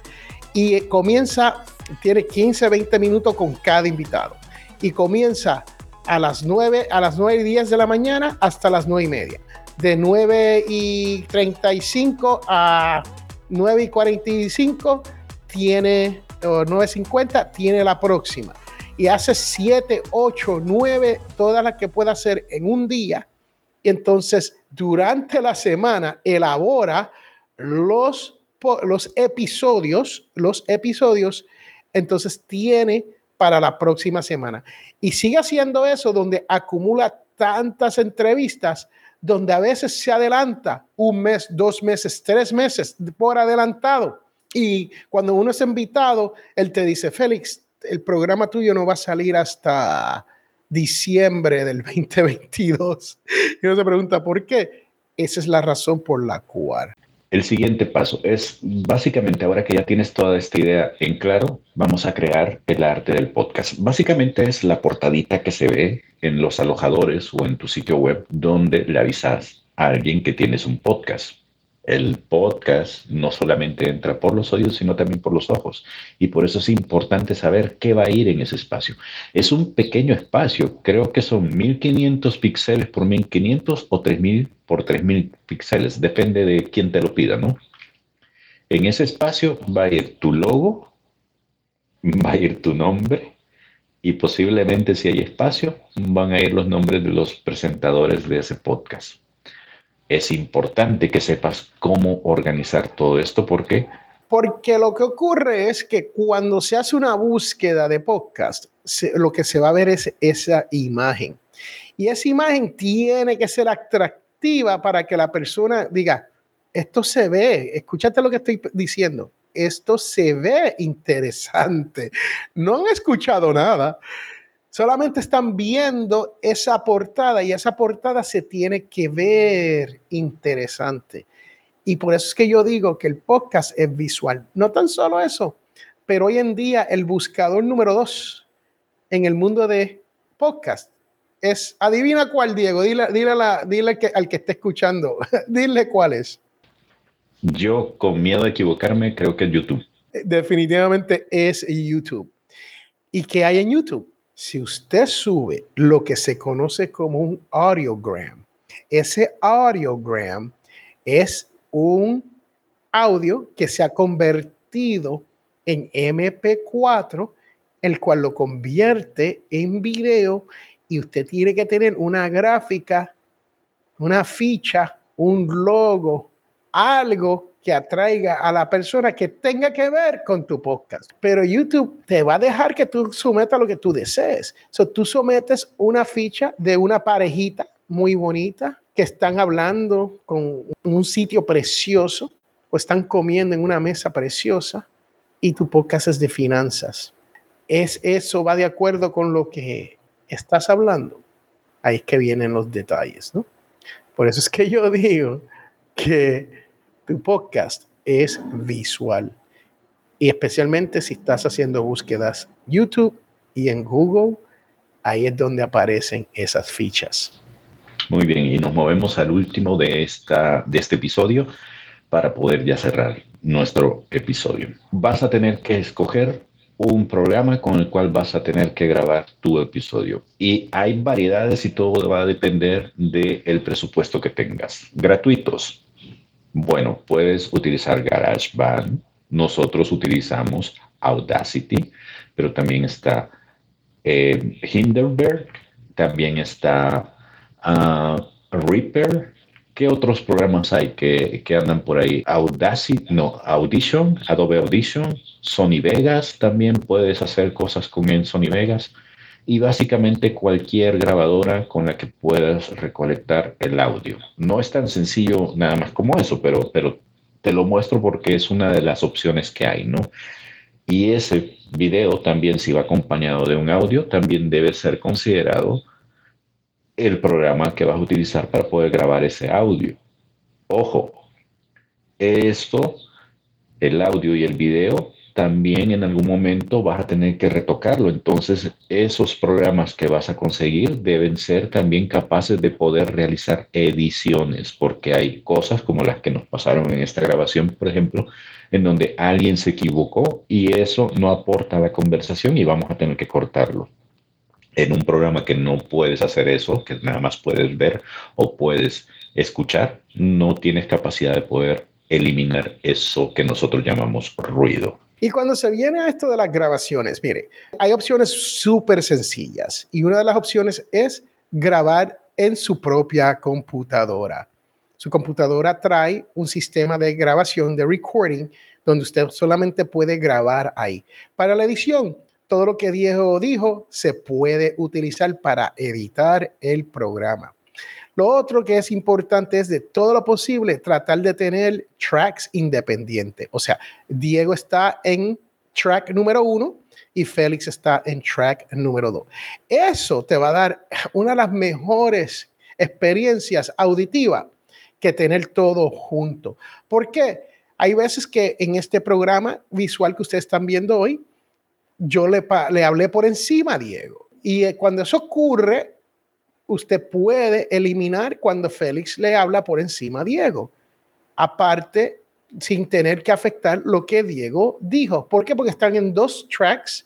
y 0.54 0.82
comienza 0.82 1.64
tiene 2.02 2.26
15, 2.26 2.70
20 2.70 3.00
minutos 3.00 3.36
con 3.36 3.54
cada 3.56 3.88
invitado 3.88 4.36
y 4.82 4.92
comienza 4.92 5.64
a 6.06 6.20
las 6.20 6.44
9, 6.44 6.88
a 6.90 7.02
las 7.02 7.18
9 7.18 7.42
y 7.42 7.44
10 7.44 7.70
de 7.70 7.78
la 7.78 7.88
mañana 7.88 8.38
hasta 8.40 8.70
las 8.70 8.88
9 8.88 9.04
y 9.04 9.08
media. 9.08 9.42
De 9.78 9.96
9 9.96 10.66
y 10.68 11.22
35 11.24 12.42
a 12.48 13.04
9 13.50 13.84
y 13.84 13.88
45 13.90 15.04
tiene, 15.48 16.24
o 16.44 16.64
9.50 16.64 17.52
tiene 17.52 17.84
la 17.84 18.00
próxima. 18.00 18.54
Y 18.98 19.08
hace 19.08 19.36
7, 19.36 20.04
8, 20.12 20.62
9, 20.64 21.22
todas 21.36 21.64
las 21.64 21.76
que 21.76 21.88
pueda 21.88 22.14
hacer 22.14 22.48
en 22.50 22.70
un 22.70 22.88
día. 22.88 23.28
Entonces 23.90 24.56
durante 24.70 25.42
la 25.42 25.56
semana 25.56 26.20
elabora 26.24 27.12
los, 27.58 28.40
los 28.84 29.12
episodios, 29.16 30.28
los 30.36 30.64
episodios 30.68 31.46
entonces 31.94 32.42
tiene 32.46 33.06
para 33.38 33.60
la 33.60 33.78
próxima 33.78 34.22
semana. 34.22 34.64
Y 35.00 35.12
sigue 35.12 35.38
haciendo 35.38 35.86
eso 35.86 36.12
donde 36.12 36.46
acumula 36.50 37.22
tantas 37.36 37.98
entrevistas, 37.98 38.90
donde 39.22 39.54
a 39.54 39.60
veces 39.60 40.00
se 40.00 40.12
adelanta 40.12 40.86
un 40.96 41.22
mes, 41.22 41.48
dos 41.50 41.82
meses, 41.82 42.22
tres 42.24 42.52
meses 42.52 42.96
por 43.18 43.38
adelantado. 43.38 44.22
Y 44.54 44.92
cuando 45.10 45.34
uno 45.34 45.52
es 45.52 45.62
invitado, 45.62 46.34
él 46.56 46.72
te 46.72 46.84
dice, 46.84 47.12
Félix, 47.12 47.62
el 47.84 48.02
programa 48.02 48.48
tuyo 48.48 48.74
no 48.74 48.86
va 48.86 48.94
a 48.94 48.98
salir 48.98 49.36
hasta 49.36 50.26
diciembre 50.70 51.66
del 51.66 51.82
2022. 51.84 53.20
Y 53.62 53.66
uno 53.66 53.76
se 53.76 53.86
pregunta, 53.86 54.24
¿por 54.24 54.46
qué? 54.46 54.88
Esa 55.16 55.40
es 55.40 55.48
la 55.48 55.62
razón 55.62 56.02
por 56.02 56.26
la 56.26 56.40
cual 56.42 56.94
el 57.30 57.44
siguiente 57.44 57.86
paso 57.86 58.22
es 58.24 58.60
básicamente 58.62 59.44
ahora 59.44 59.64
que 59.66 59.76
ya 59.76 59.84
tienes 59.84 60.14
toda 60.14 60.38
esta 60.38 60.60
idea 60.60 60.94
en 61.00 61.18
claro, 61.18 61.60
vamos 61.76 62.06
a 62.06 62.14
crear 62.14 62.62
el 62.68 62.84
arte 62.84 63.12
del 63.12 63.32
podcast. 63.32 63.76
Básicamente 63.80 64.48
es 64.48 64.64
la 64.64 64.82
portadita 64.82 65.44
que 65.44 65.52
se 65.52 65.68
ve 65.68 66.04
en 66.22 66.42
los 66.42 66.60
alojadores 66.60 67.34
o 67.34 67.46
en 67.46 67.58
tu 67.58 67.68
sitio 67.68 67.98
web 67.98 68.26
donde 68.30 68.86
le 68.86 69.00
avisas 69.00 69.66
a 69.76 69.88
alguien 69.88 70.24
que 70.24 70.34
tienes 70.34 70.66
un 70.66 70.80
podcast 70.80 71.36
el 71.88 72.18
podcast 72.20 73.10
no 73.10 73.32
solamente 73.32 73.90
entra 73.90 74.20
por 74.20 74.36
los 74.36 74.52
oídos, 74.52 74.76
sino 74.76 74.96
también 74.98 75.22
por 75.22 75.34
los 75.34 75.50
ojos. 75.50 75.86
Y 76.20 76.28
por 76.28 76.44
eso 76.44 76.60
es 76.60 76.68
importante 76.68 77.34
saber 77.34 77.78
qué 77.80 77.94
va 77.94 78.04
a 78.04 78.10
ir 78.10 78.28
en 78.28 78.42
ese 78.42 78.58
espacio. 78.58 78.96
Es 79.34 79.54
un 79.54 79.74
pequeño 79.74 80.14
espacio, 80.14 80.82
creo 80.84 81.14
que 81.14 81.22
son 81.22 81.58
1500 81.58 82.38
píxeles 82.40 82.88
por 82.88 83.06
1500 83.06 83.88
o 83.90 84.02
3000 84.02 84.50
por 84.66 84.84
3000 84.84 85.32
píxeles, 85.46 86.02
depende 86.02 86.46
de 86.46 86.66
quién 86.66 86.92
te 86.92 87.02
lo 87.02 87.16
pida, 87.16 87.38
¿no? 87.38 87.58
En 88.70 88.86
ese 88.86 89.06
espacio 89.06 89.58
va 89.66 89.84
a 89.84 89.94
ir 89.94 90.20
tu 90.20 90.34
logo, 90.34 90.92
va 92.04 92.32
a 92.32 92.38
ir 92.38 92.62
tu 92.62 92.74
nombre 92.74 93.38
y 94.02 94.14
posiblemente 94.14 94.94
si 94.94 95.08
hay 95.08 95.20
espacio 95.20 95.80
van 95.96 96.34
a 96.34 96.40
ir 96.40 96.54
los 96.54 96.68
nombres 96.68 97.02
de 97.02 97.12
los 97.12 97.34
presentadores 97.36 98.28
de 98.28 98.40
ese 98.40 98.56
podcast 98.56 99.22
es 100.10 100.32
importante 100.32 101.10
que 101.10 101.20
sepas 101.20 101.72
cómo 101.80 102.22
organizar 102.24 102.88
todo 102.90 103.20
esto 103.20 103.46
porque... 103.46 103.88
Porque 104.30 104.78
lo 104.78 104.94
que 104.94 105.04
ocurre 105.04 105.70
es 105.70 105.86
que 105.86 106.08
cuando 106.08 106.60
se 106.60 106.76
hace 106.76 106.96
una 106.96 107.16
búsqueda 107.16 107.88
de 107.88 108.02
podcast, 108.02 108.66
lo 109.16 109.32
que 109.32 109.46
se 109.46 109.60
va 109.60 109.70
a 109.70 109.74
ver 109.74 109.88
es 109.88 110.14
esa 110.20 110.68
imagen. 110.72 111.40
Y 111.96 112.08
esa 112.10 112.28
imagen 112.28 112.76
tiene 112.76 113.38
que 113.38 113.48
ser 113.48 113.70
atractiva 113.70 114.82
para 114.82 115.06
que 115.06 115.16
la 115.16 115.32
persona 115.32 115.88
diga, 115.90 116.28
esto 116.74 117.04
se 117.04 117.30
ve, 117.30 117.72
escúchate 117.74 118.22
lo 118.22 118.30
que 118.30 118.36
estoy 118.36 118.62
diciendo, 118.74 119.32
esto 119.54 119.98
se 119.98 120.34
ve 120.34 120.76
interesante. 120.78 122.12
No 122.54 122.78
han 122.78 122.88
escuchado 122.88 123.54
nada 123.54 123.98
solamente 124.78 125.22
están 125.22 125.58
viendo 125.58 126.38
esa 126.40 126.84
portada 126.84 127.42
y 127.42 127.52
esa 127.52 127.76
portada 127.76 128.22
se 128.22 128.44
tiene 128.44 128.84
que 128.84 129.10
ver 129.10 130.02
interesante. 130.10 131.26
Y 131.84 131.96
por 131.96 132.14
eso 132.14 132.28
es 132.28 132.36
que 132.36 132.48
yo 132.48 132.64
digo 132.64 132.96
que 133.00 133.08
el 133.08 133.18
podcast 133.18 133.72
es 133.76 133.98
visual. 133.98 134.46
No 134.54 134.72
tan 134.72 134.88
solo 134.88 135.20
eso, 135.20 135.58
pero 136.06 136.28
hoy 136.28 136.38
en 136.38 136.54
día 136.54 136.84
el 136.84 137.06
buscador 137.06 137.64
número 137.64 137.96
dos 137.96 138.46
en 139.10 139.26
el 139.26 139.34
mundo 139.34 139.68
de 139.68 140.04
podcast 140.38 140.92
es, 141.42 141.76
adivina 141.80 142.30
cuál, 142.32 142.54
Diego, 142.54 142.84
dile, 142.84 143.08
dile, 143.12 143.34
la, 143.34 143.66
dile 143.66 143.98
que, 143.98 144.12
al 144.14 144.30
que 144.30 144.36
esté 144.36 144.52
escuchando, 144.52 145.18
dile 145.48 145.90
cuál 145.90 146.14
es. 146.14 146.40
Yo, 147.42 147.98
con 147.98 148.22
miedo 148.22 148.44
de 148.44 148.52
equivocarme, 148.52 149.16
creo 149.16 149.36
que 149.36 149.46
es 149.46 149.52
YouTube. 149.52 149.84
Definitivamente 150.24 151.26
es 151.32 151.66
YouTube. 151.68 152.32
¿Y 153.12 153.24
qué 153.24 153.44
hay 153.44 153.58
en 153.58 153.72
YouTube? 153.72 154.08
Si 154.38 154.62
usted 154.62 155.08
sube 155.08 155.66
lo 155.74 156.04
que 156.04 156.16
se 156.16 156.38
conoce 156.38 156.92
como 156.92 157.22
un 157.22 157.42
audiogram, 157.50 158.46
ese 158.88 159.34
audiogram 159.42 160.52
es 161.04 161.50
un 161.72 162.24
audio 162.92 163.50
que 163.56 163.68
se 163.68 163.82
ha 163.82 163.90
convertido 163.90 165.24
en 165.66 165.90
MP4, 165.90 167.32
el 167.82 168.00
cual 168.00 168.22
lo 168.22 168.36
convierte 168.36 169.42
en 169.50 169.82
video 169.82 170.46
y 170.88 171.00
usted 171.00 171.26
tiene 171.26 171.56
que 171.56 171.66
tener 171.66 171.96
una 171.98 172.30
gráfica, 172.30 173.16
una 173.98 174.24
ficha, 174.24 175.00
un 175.16 175.48
logo, 175.48 176.30
algo 176.72 177.54
que 177.68 177.74
atraiga 177.74 178.36
a 178.36 178.50
la 178.54 178.70
persona 178.70 179.12
que 179.12 179.28
tenga 179.28 179.74
que 179.74 179.90
ver 179.90 180.24
con 180.26 180.48
tu 180.48 180.62
podcast. 180.62 181.12
Pero 181.20 181.44
YouTube 181.44 182.02
te 182.06 182.24
va 182.24 182.36
a 182.36 182.40
dejar 182.40 182.74
que 182.74 182.86
tú 182.86 183.12
sometas 183.12 183.60
lo 183.60 183.68
que 183.68 183.76
tú 183.76 183.92
desees. 183.92 184.56
So, 184.70 184.88
tú 184.88 185.04
sometes 185.04 185.70
una 185.76 186.06
ficha 186.06 186.56
de 186.58 186.78
una 186.78 187.04
parejita 187.04 187.68
muy 187.90 188.16
bonita 188.16 188.80
que 188.96 189.02
están 189.02 189.38
hablando 189.38 190.22
con 190.26 190.64
un 190.82 191.04
sitio 191.04 191.46
precioso 191.46 192.32
o 192.70 192.78
están 192.78 193.04
comiendo 193.04 193.54
en 193.54 193.62
una 193.62 193.82
mesa 193.82 194.14
preciosa 194.14 194.88
y 195.42 195.52
tu 195.52 195.70
podcast 195.70 196.08
es 196.08 196.20
de 196.20 196.30
finanzas. 196.30 197.14
¿Es 197.68 198.00
eso 198.02 198.46
va 198.46 198.56
de 198.56 198.64
acuerdo 198.64 199.12
con 199.12 199.34
lo 199.34 199.50
que 199.50 199.98
estás 200.30 200.70
hablando? 200.70 201.20
Ahí 201.82 201.98
es 201.98 202.04
que 202.04 202.18
vienen 202.18 202.54
los 202.54 202.72
detalles, 202.72 203.36
¿no? 203.36 203.46
Por 204.16 204.30
eso 204.30 204.40
es 204.40 204.50
que 204.50 204.70
yo 204.70 204.90
digo 204.90 205.42
que 205.96 206.66
tu 207.08 207.22
podcast 207.22 207.86
es 208.06 208.40
visual. 208.54 209.32
Y 210.20 210.30
especialmente 210.30 211.02
si 211.02 211.14
estás 211.14 211.46
haciendo 211.46 211.82
búsquedas 211.84 212.50
YouTube 212.66 213.18
y 213.56 213.70
en 213.70 213.84
Google, 213.84 214.38
ahí 215.04 215.26
es 215.26 215.38
donde 215.38 215.64
aparecen 215.64 216.28
esas 216.34 216.72
fichas. 216.72 217.42
Muy 218.10 218.26
bien, 218.26 218.46
y 218.46 218.58
nos 218.58 218.74
movemos 218.74 219.18
al 219.18 219.32
último 219.32 219.78
de, 219.78 220.04
esta, 220.04 220.64
de 220.66 220.80
este 220.80 220.96
episodio 220.96 221.48
para 222.10 222.34
poder 222.34 222.64
ya 222.64 222.78
cerrar. 222.78 223.24
nuestro 223.42 224.04
episodio. 224.12 224.70
Vas 224.92 225.24
a 225.24 225.30
tener 225.30 225.60
que 225.60 225.78
escoger 225.78 226.42
un 226.76 227.08
programa 227.08 227.62
con 227.62 227.80
el 227.80 227.90
cual 227.90 228.10
vas 228.10 228.36
a 228.36 228.44
tener 228.44 228.74
que 228.74 228.88
grabar 228.88 229.28
tu 229.40 229.60
episodio. 229.60 230.24
Y 230.38 230.68
hay 230.72 231.02
variedades 231.02 231.64
y 231.64 231.70
todo 231.70 232.10
va 232.10 232.22
a 232.22 232.26
depender 232.26 232.92
del 232.96 233.62
presupuesto 233.62 234.20
que 234.20 234.32
tengas. 234.32 234.88
Gratuitos. 234.94 235.87
Bueno, 236.60 237.04
puedes 237.06 237.54
utilizar 237.54 238.02
GarageBand. 238.02 239.00
Nosotros 239.30 239.92
utilizamos 239.92 240.76
Audacity, 241.00 241.92
pero 242.34 242.52
también 242.52 242.84
está 242.84 243.30
eh, 244.04 244.60
Hindenburg, 244.64 245.46
también 245.94 246.40
está 246.40 247.14
uh, 247.64 248.20
Reaper. 248.50 249.36
¿Qué 249.76 249.88
otros 249.88 250.20
programas 250.22 250.74
hay 250.74 250.94
que, 250.94 251.44
que, 251.46 251.56
andan 251.56 251.82
por 251.82 252.00
ahí? 252.00 252.24
Audacity, 252.26 253.14
no, 253.14 253.40
Audition, 253.46 254.18
Adobe 254.28 254.58
Audition, 254.58 255.16
Sony 255.42 255.80
Vegas, 255.80 256.40
también 256.40 256.74
puedes 256.78 257.22
hacer 257.22 257.54
cosas 257.54 257.88
con 257.88 258.26
Sony 258.26 258.50
Vegas 258.50 258.92
y 259.50 259.60
básicamente 259.60 260.34
cualquier 260.34 261.00
grabadora 261.00 261.70
con 261.70 261.86
la 261.86 261.98
que 261.98 262.08
puedas 262.08 262.70
recolectar 262.76 263.56
el 263.60 263.80
audio. 263.80 264.18
No 264.36 264.60
es 264.60 264.70
tan 264.70 264.90
sencillo 264.90 265.54
nada 265.56 265.78
más 265.78 265.92
como 265.94 266.18
eso, 266.18 266.42
pero, 266.42 266.70
pero 266.74 267.00
te 267.42 267.54
lo 267.54 267.64
muestro 267.64 268.02
porque 268.02 268.36
es 268.36 268.52
una 268.52 268.74
de 268.74 268.82
las 268.82 269.04
opciones 269.04 269.50
que 269.50 269.66
hay, 269.66 269.86
¿no? 269.86 270.00
Y 270.86 271.12
ese 271.12 271.58
video 271.72 272.20
también, 272.20 272.60
si 272.60 272.74
va 272.74 272.82
acompañado 272.82 273.46
de 273.46 273.56
un 273.56 273.70
audio, 273.70 274.06
también 274.08 274.50
debe 274.50 274.74
ser 274.74 275.00
considerado 275.00 275.82
el 276.98 277.20
programa 277.22 277.74
que 277.74 277.86
vas 277.86 277.96
a 277.96 278.02
utilizar 278.04 278.50
para 278.50 278.68
poder 278.68 278.92
grabar 278.92 279.24
ese 279.24 279.50
audio. 279.50 279.96
Ojo, 280.68 281.30
esto, 282.20 282.98
el 283.80 284.02
audio 284.02 284.36
y 284.36 284.44
el 284.44 284.56
video, 284.56 285.14
también 285.38 285.92
en 285.92 286.04
algún 286.04 286.26
momento 286.26 286.82
vas 286.82 287.00
a 287.00 287.06
tener 287.06 287.38
que 287.38 287.48
retocarlo. 287.48 288.10
Entonces, 288.10 288.72
esos 288.90 289.36
programas 289.36 289.94
que 289.94 290.08
vas 290.08 290.32
a 290.32 290.36
conseguir 290.36 290.98
deben 291.04 291.38
ser 291.38 291.70
también 291.70 292.08
capaces 292.08 292.60
de 292.60 292.72
poder 292.72 293.16
realizar 293.16 293.70
ediciones, 293.72 294.74
porque 294.74 295.14
hay 295.14 295.44
cosas 295.44 295.84
como 295.84 296.04
las 296.04 296.22
que 296.22 296.32
nos 296.32 296.48
pasaron 296.48 296.92
en 296.92 297.04
esta 297.04 297.22
grabación, 297.22 297.70
por 297.70 297.88
ejemplo, 297.88 298.26
en 298.72 298.84
donde 298.84 299.14
alguien 299.16 299.58
se 299.58 299.70
equivocó 299.70 300.44
y 300.48 300.74
eso 300.76 301.12
no 301.20 301.30
aporta 301.30 301.78
a 301.78 301.82
la 301.82 301.92
conversación 301.92 302.58
y 302.58 302.64
vamos 302.64 302.90
a 302.90 302.98
tener 302.98 303.16
que 303.16 303.28
cortarlo. 303.28 303.90
En 304.76 304.92
un 304.92 305.04
programa 305.04 305.46
que 305.46 305.54
no 305.54 305.78
puedes 305.78 306.24
hacer 306.24 306.48
eso, 306.48 306.84
que 306.84 306.96
nada 306.96 307.20
más 307.20 307.38
puedes 307.38 307.78
ver 307.78 308.02
o 308.34 308.58
puedes 308.58 309.08
escuchar, 309.36 310.02
no 310.16 310.56
tienes 310.56 310.88
capacidad 310.88 311.36
de 311.36 311.44
poder 311.44 311.86
eliminar 312.10 312.78
eso 312.82 313.36
que 313.36 313.44
nosotros 313.44 313.84
llamamos 313.86 314.36
ruido. 314.36 314.98
Y 315.20 315.30
cuando 315.30 315.56
se 315.56 315.72
viene 315.72 316.00
a 316.00 316.10
esto 316.10 316.30
de 316.30 316.38
las 316.38 316.52
grabaciones, 316.52 317.22
mire, 317.24 317.50
hay 317.80 317.92
opciones 317.92 318.30
súper 318.30 319.02
sencillas 319.02 319.88
y 319.92 320.04
una 320.04 320.20
de 320.20 320.24
las 320.24 320.36
opciones 320.36 320.86
es 320.92 321.24
grabar 321.52 322.20
en 322.36 322.56
su 322.56 322.80
propia 322.80 323.40
computadora. 323.40 324.48
Su 324.96 325.10
computadora 325.10 325.80
trae 325.80 326.26
un 326.36 326.48
sistema 326.48 326.98
de 326.98 327.16
grabación, 327.16 327.76
de 327.76 327.86
recording, 327.86 328.48
donde 328.86 329.04
usted 329.04 329.30
solamente 329.30 329.86
puede 329.86 330.18
grabar 330.18 330.74
ahí. 330.76 331.04
Para 331.36 331.56
la 331.56 331.66
edición, 331.66 332.18
todo 332.48 332.66
lo 332.66 332.78
que 332.78 332.92
Diego 332.92 333.40
dijo 333.40 333.88
se 333.90 334.14
puede 334.14 334.76
utilizar 334.78 335.40
para 335.42 335.74
editar 335.78 336.56
el 336.62 336.86
programa. 336.86 337.54
Lo 338.18 338.28
otro 338.28 338.66
que 338.66 338.80
es 338.80 338.90
importante 338.90 339.60
es 339.60 339.68
de 339.68 339.80
todo 339.80 340.12
lo 340.12 340.26
posible 340.26 340.80
tratar 340.80 341.22
de 341.22 341.36
tener 341.36 341.88
tracks 342.00 342.50
independientes. 342.52 343.48
O 343.52 343.60
sea, 343.60 343.80
Diego 344.08 344.56
está 344.56 345.00
en 345.04 345.40
track 345.80 346.10
número 346.10 346.42
uno 346.42 346.78
y 347.14 347.26
Félix 347.26 347.68
está 347.68 348.02
en 348.08 348.24
track 348.24 348.74
número 348.74 349.12
dos. 349.12 349.28
Eso 349.70 350.26
te 350.26 350.36
va 350.36 350.50
a 350.50 350.52
dar 350.52 350.88
una 351.14 351.32
de 351.32 351.36
las 351.36 351.52
mejores 351.52 352.50
experiencias 352.76 353.72
auditivas 353.78 354.48
que 355.00 355.14
tener 355.14 355.46
todo 355.46 355.92
junto. 355.92 356.58
¿Por 356.88 357.12
qué? 357.12 357.44
Hay 357.78 357.94
veces 357.94 358.26
que 358.26 358.56
en 358.58 358.78
este 358.78 359.00
programa 359.00 359.62
visual 359.70 360.16
que 360.16 360.24
ustedes 360.24 360.46
están 360.46 360.66
viendo 360.66 360.98
hoy, 360.98 361.24
yo 362.00 362.28
le, 362.28 362.44
le 362.72 362.84
hablé 362.84 363.10
por 363.10 363.26
encima 363.26 363.76
a 363.76 363.78
Diego. 363.78 364.28
Y 364.42 364.64
eh, 364.64 364.76
cuando 364.76 365.04
eso 365.04 365.18
ocurre, 365.18 365.97
usted 366.68 367.10
puede 367.10 367.68
eliminar 367.76 368.40
cuando 368.40 368.70
Félix 368.70 369.18
le 369.18 369.36
habla 369.36 369.64
por 369.64 369.80
encima 369.80 370.22
a 370.22 370.24
Diego. 370.24 370.70
Aparte, 371.36 372.22
sin 372.60 372.88
tener 372.88 373.24
que 373.24 373.32
afectar 373.32 373.82
lo 373.84 374.06
que 374.06 374.24
Diego 374.24 374.78
dijo. 374.82 375.28
¿Por 375.28 375.46
qué? 375.46 375.56
Porque 375.56 375.72
están 375.72 375.96
en 375.96 376.14
dos 376.14 376.48
tracks 376.56 377.06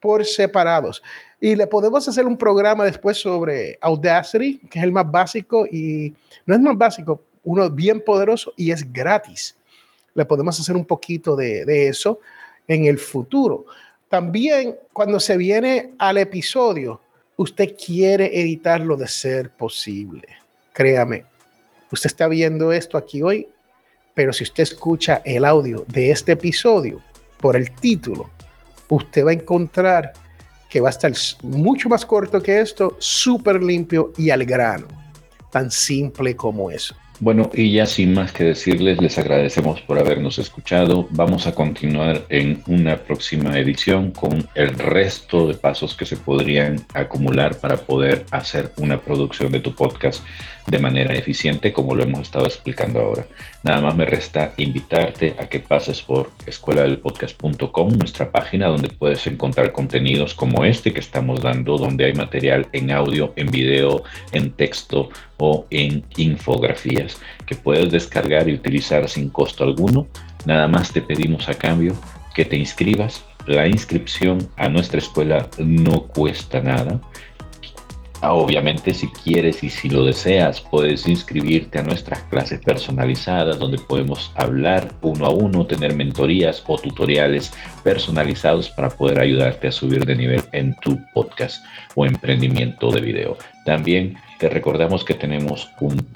por 0.00 0.24
separados. 0.24 1.02
Y 1.40 1.56
le 1.56 1.66
podemos 1.66 2.06
hacer 2.08 2.26
un 2.26 2.36
programa 2.36 2.84
después 2.84 3.18
sobre 3.18 3.78
Audacity, 3.80 4.58
que 4.70 4.78
es 4.78 4.84
el 4.84 4.92
más 4.92 5.10
básico 5.10 5.66
y 5.66 6.14
no 6.46 6.54
es 6.54 6.60
más 6.60 6.76
básico, 6.76 7.22
uno 7.44 7.70
bien 7.70 8.02
poderoso 8.02 8.52
y 8.56 8.70
es 8.70 8.90
gratis. 8.92 9.56
Le 10.14 10.24
podemos 10.24 10.58
hacer 10.58 10.76
un 10.76 10.84
poquito 10.84 11.36
de, 11.36 11.64
de 11.64 11.88
eso 11.88 12.20
en 12.66 12.86
el 12.86 12.98
futuro. 12.98 13.66
También 14.08 14.76
cuando 14.92 15.20
se 15.20 15.36
viene 15.36 15.92
al 15.98 16.18
episodio, 16.18 17.00
usted 17.40 17.74
quiere 17.74 18.38
editarlo 18.38 18.98
de 18.98 19.08
ser 19.08 19.48
posible. 19.48 20.28
Créame, 20.74 21.24
usted 21.90 22.08
está 22.08 22.28
viendo 22.28 22.70
esto 22.70 22.98
aquí 22.98 23.22
hoy, 23.22 23.48
pero 24.12 24.30
si 24.34 24.44
usted 24.44 24.64
escucha 24.64 25.22
el 25.24 25.46
audio 25.46 25.86
de 25.88 26.10
este 26.10 26.32
episodio 26.32 27.00
por 27.40 27.56
el 27.56 27.70
título, 27.70 28.28
usted 28.90 29.24
va 29.24 29.30
a 29.30 29.34
encontrar 29.34 30.12
que 30.68 30.82
va 30.82 30.88
a 30.88 30.90
estar 30.90 31.12
mucho 31.42 31.88
más 31.88 32.04
corto 32.04 32.42
que 32.42 32.60
esto, 32.60 32.96
súper 32.98 33.62
limpio 33.62 34.12
y 34.18 34.28
al 34.28 34.44
grano. 34.44 34.86
Tan 35.50 35.70
simple 35.70 36.36
como 36.36 36.70
eso. 36.70 36.94
Bueno, 37.22 37.50
y 37.52 37.70
ya 37.70 37.84
sin 37.84 38.14
más 38.14 38.32
que 38.32 38.44
decirles, 38.44 38.98
les 38.98 39.18
agradecemos 39.18 39.82
por 39.82 39.98
habernos 39.98 40.38
escuchado. 40.38 41.06
Vamos 41.10 41.46
a 41.46 41.54
continuar 41.54 42.24
en 42.30 42.62
una 42.66 42.96
próxima 42.96 43.58
edición 43.58 44.10
con 44.10 44.48
el 44.54 44.70
resto 44.70 45.46
de 45.46 45.52
pasos 45.52 45.94
que 45.94 46.06
se 46.06 46.16
podrían 46.16 46.82
acumular 46.94 47.60
para 47.60 47.76
poder 47.76 48.24
hacer 48.30 48.72
una 48.78 48.98
producción 49.02 49.52
de 49.52 49.60
tu 49.60 49.74
podcast 49.74 50.24
de 50.66 50.78
manera 50.78 51.12
eficiente, 51.14 51.74
como 51.74 51.94
lo 51.94 52.04
hemos 52.04 52.22
estado 52.22 52.46
explicando 52.46 53.00
ahora. 53.00 53.26
Nada 53.62 53.82
más 53.82 53.94
me 53.94 54.06
resta 54.06 54.54
invitarte 54.56 55.34
a 55.38 55.46
que 55.46 55.60
pases 55.60 56.00
por 56.00 56.30
escueladelpodcast.com, 56.46 57.90
nuestra 57.98 58.32
página 58.32 58.68
donde 58.68 58.88
puedes 58.88 59.26
encontrar 59.26 59.72
contenidos 59.72 60.34
como 60.34 60.64
este 60.64 60.94
que 60.94 61.00
estamos 61.00 61.42
dando, 61.42 61.76
donde 61.76 62.06
hay 62.06 62.14
material 62.14 62.68
en 62.72 62.90
audio, 62.90 63.34
en 63.36 63.50
video, 63.50 64.02
en 64.32 64.52
texto 64.52 65.10
o 65.36 65.66
en 65.68 66.04
infografías 66.16 67.20
que 67.46 67.54
puedes 67.54 67.92
descargar 67.92 68.48
y 68.48 68.54
utilizar 68.54 69.06
sin 69.10 69.28
costo 69.28 69.64
alguno. 69.64 70.06
Nada 70.46 70.66
más 70.66 70.90
te 70.90 71.02
pedimos 71.02 71.46
a 71.50 71.54
cambio 71.54 71.94
que 72.34 72.46
te 72.46 72.56
inscribas. 72.56 73.22
La 73.46 73.66
inscripción 73.66 74.48
a 74.56 74.68
nuestra 74.70 74.98
escuela 74.98 75.48
no 75.58 76.04
cuesta 76.04 76.60
nada 76.60 77.00
obviamente 78.22 78.92
si 78.92 79.08
quieres 79.08 79.62
y 79.64 79.70
si 79.70 79.88
lo 79.88 80.04
deseas, 80.04 80.60
puedes 80.60 81.08
inscribirte 81.08 81.78
a 81.78 81.82
nuestras 81.82 82.22
clases 82.24 82.60
personalizadas 82.60 83.58
donde 83.58 83.78
podemos 83.78 84.30
hablar 84.34 84.92
uno 85.00 85.26
a 85.26 85.30
uno, 85.30 85.66
tener 85.66 85.94
mentorías 85.94 86.62
o 86.66 86.78
tutoriales 86.78 87.52
personalizados 87.82 88.68
para 88.70 88.90
poder 88.90 89.20
ayudarte 89.20 89.68
a 89.68 89.72
subir 89.72 90.04
de 90.04 90.16
nivel 90.16 90.42
en 90.52 90.74
tu 90.80 90.98
podcast 91.14 91.64
o 91.94 92.04
emprendimiento 92.04 92.90
de 92.90 93.00
video. 93.00 93.38
También 93.64 94.16
te 94.38 94.48
recordamos 94.48 95.04
que 95.04 95.14
tenemos 95.14 95.70
un 95.80 96.06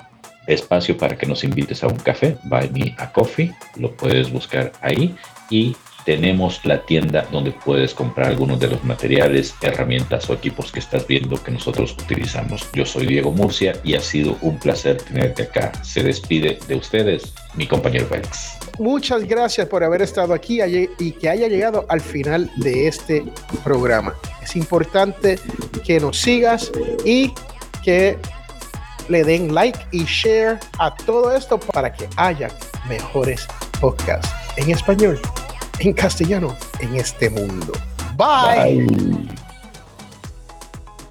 espacio 0.47 0.97
para 0.97 1.17
que 1.17 1.27
nos 1.27 1.43
invites 1.43 1.83
a 1.85 1.88
un 1.88 1.97
café, 1.97 2.37
Buy 2.45 2.69
Me 2.71 2.95
a 2.99 3.11
Coffee, 3.12 3.55
lo 3.77 3.97
puedes 3.97 4.31
buscar 4.31 4.73
ahí 4.83 5.14
y 5.51 5.75
tenemos 6.05 6.64
la 6.64 6.85
tienda 6.85 7.27
donde 7.31 7.53
puedes 7.53 7.95
comprar 7.95 8.29
algunos 8.29 8.61
de 8.61 8.69
los 8.69 8.85
materiales, 8.85 9.55
herramientas 9.62 10.29
o 10.29 10.35
equipos 10.35 10.71
que 10.71 10.81
estás 10.81 11.07
viendo 11.07 11.43
que 11.43 11.51
nosotros 11.51 11.93
utilizamos. 11.93 12.69
Yo 12.75 12.85
soy 12.85 13.07
Diego 13.07 13.33
Murcia 13.33 13.75
y 13.83 13.95
ha 13.95 14.01
sido 14.01 14.37
un 14.43 14.59
placer 14.59 14.99
tenerte 14.99 15.45
acá. 15.45 15.73
Se 15.83 16.03
despide 16.03 16.59
de 16.69 16.77
ustedes 16.77 17.33
mi 17.55 17.67
compañero 17.67 18.07
Félix. 18.07 18.59
Muchas 18.79 19.25
gracias 19.25 19.67
por 19.69 19.85
haber 19.85 20.03
estado 20.03 20.35
aquí 20.35 20.61
y 20.99 21.12
que 21.12 21.29
haya 21.29 21.49
llegado 21.49 21.87
al 21.88 22.01
final 22.01 22.51
de 22.57 22.88
este 22.88 23.25
programa. 23.62 24.14
Es 24.43 24.57
importante 24.57 25.38
que 25.85 26.01
nos 26.01 26.21
sigas 26.21 26.71
y 27.05 27.33
que 27.83 28.19
le 29.09 29.23
den 29.23 29.55
like 29.55 29.79
y 29.93 30.05
share 30.05 30.59
a 30.79 30.95
todo 30.95 31.35
esto 31.35 31.59
para 31.59 31.93
que 31.93 32.09
haya 32.17 32.49
mejores 32.88 33.47
podcasts 33.81 34.31
en 34.57 34.71
español 34.71 35.21
en 35.79 35.93
castellano 35.93 36.57
en 36.81 36.97
este 36.97 37.31
mundo. 37.31 37.73
Bye. 38.17 39.44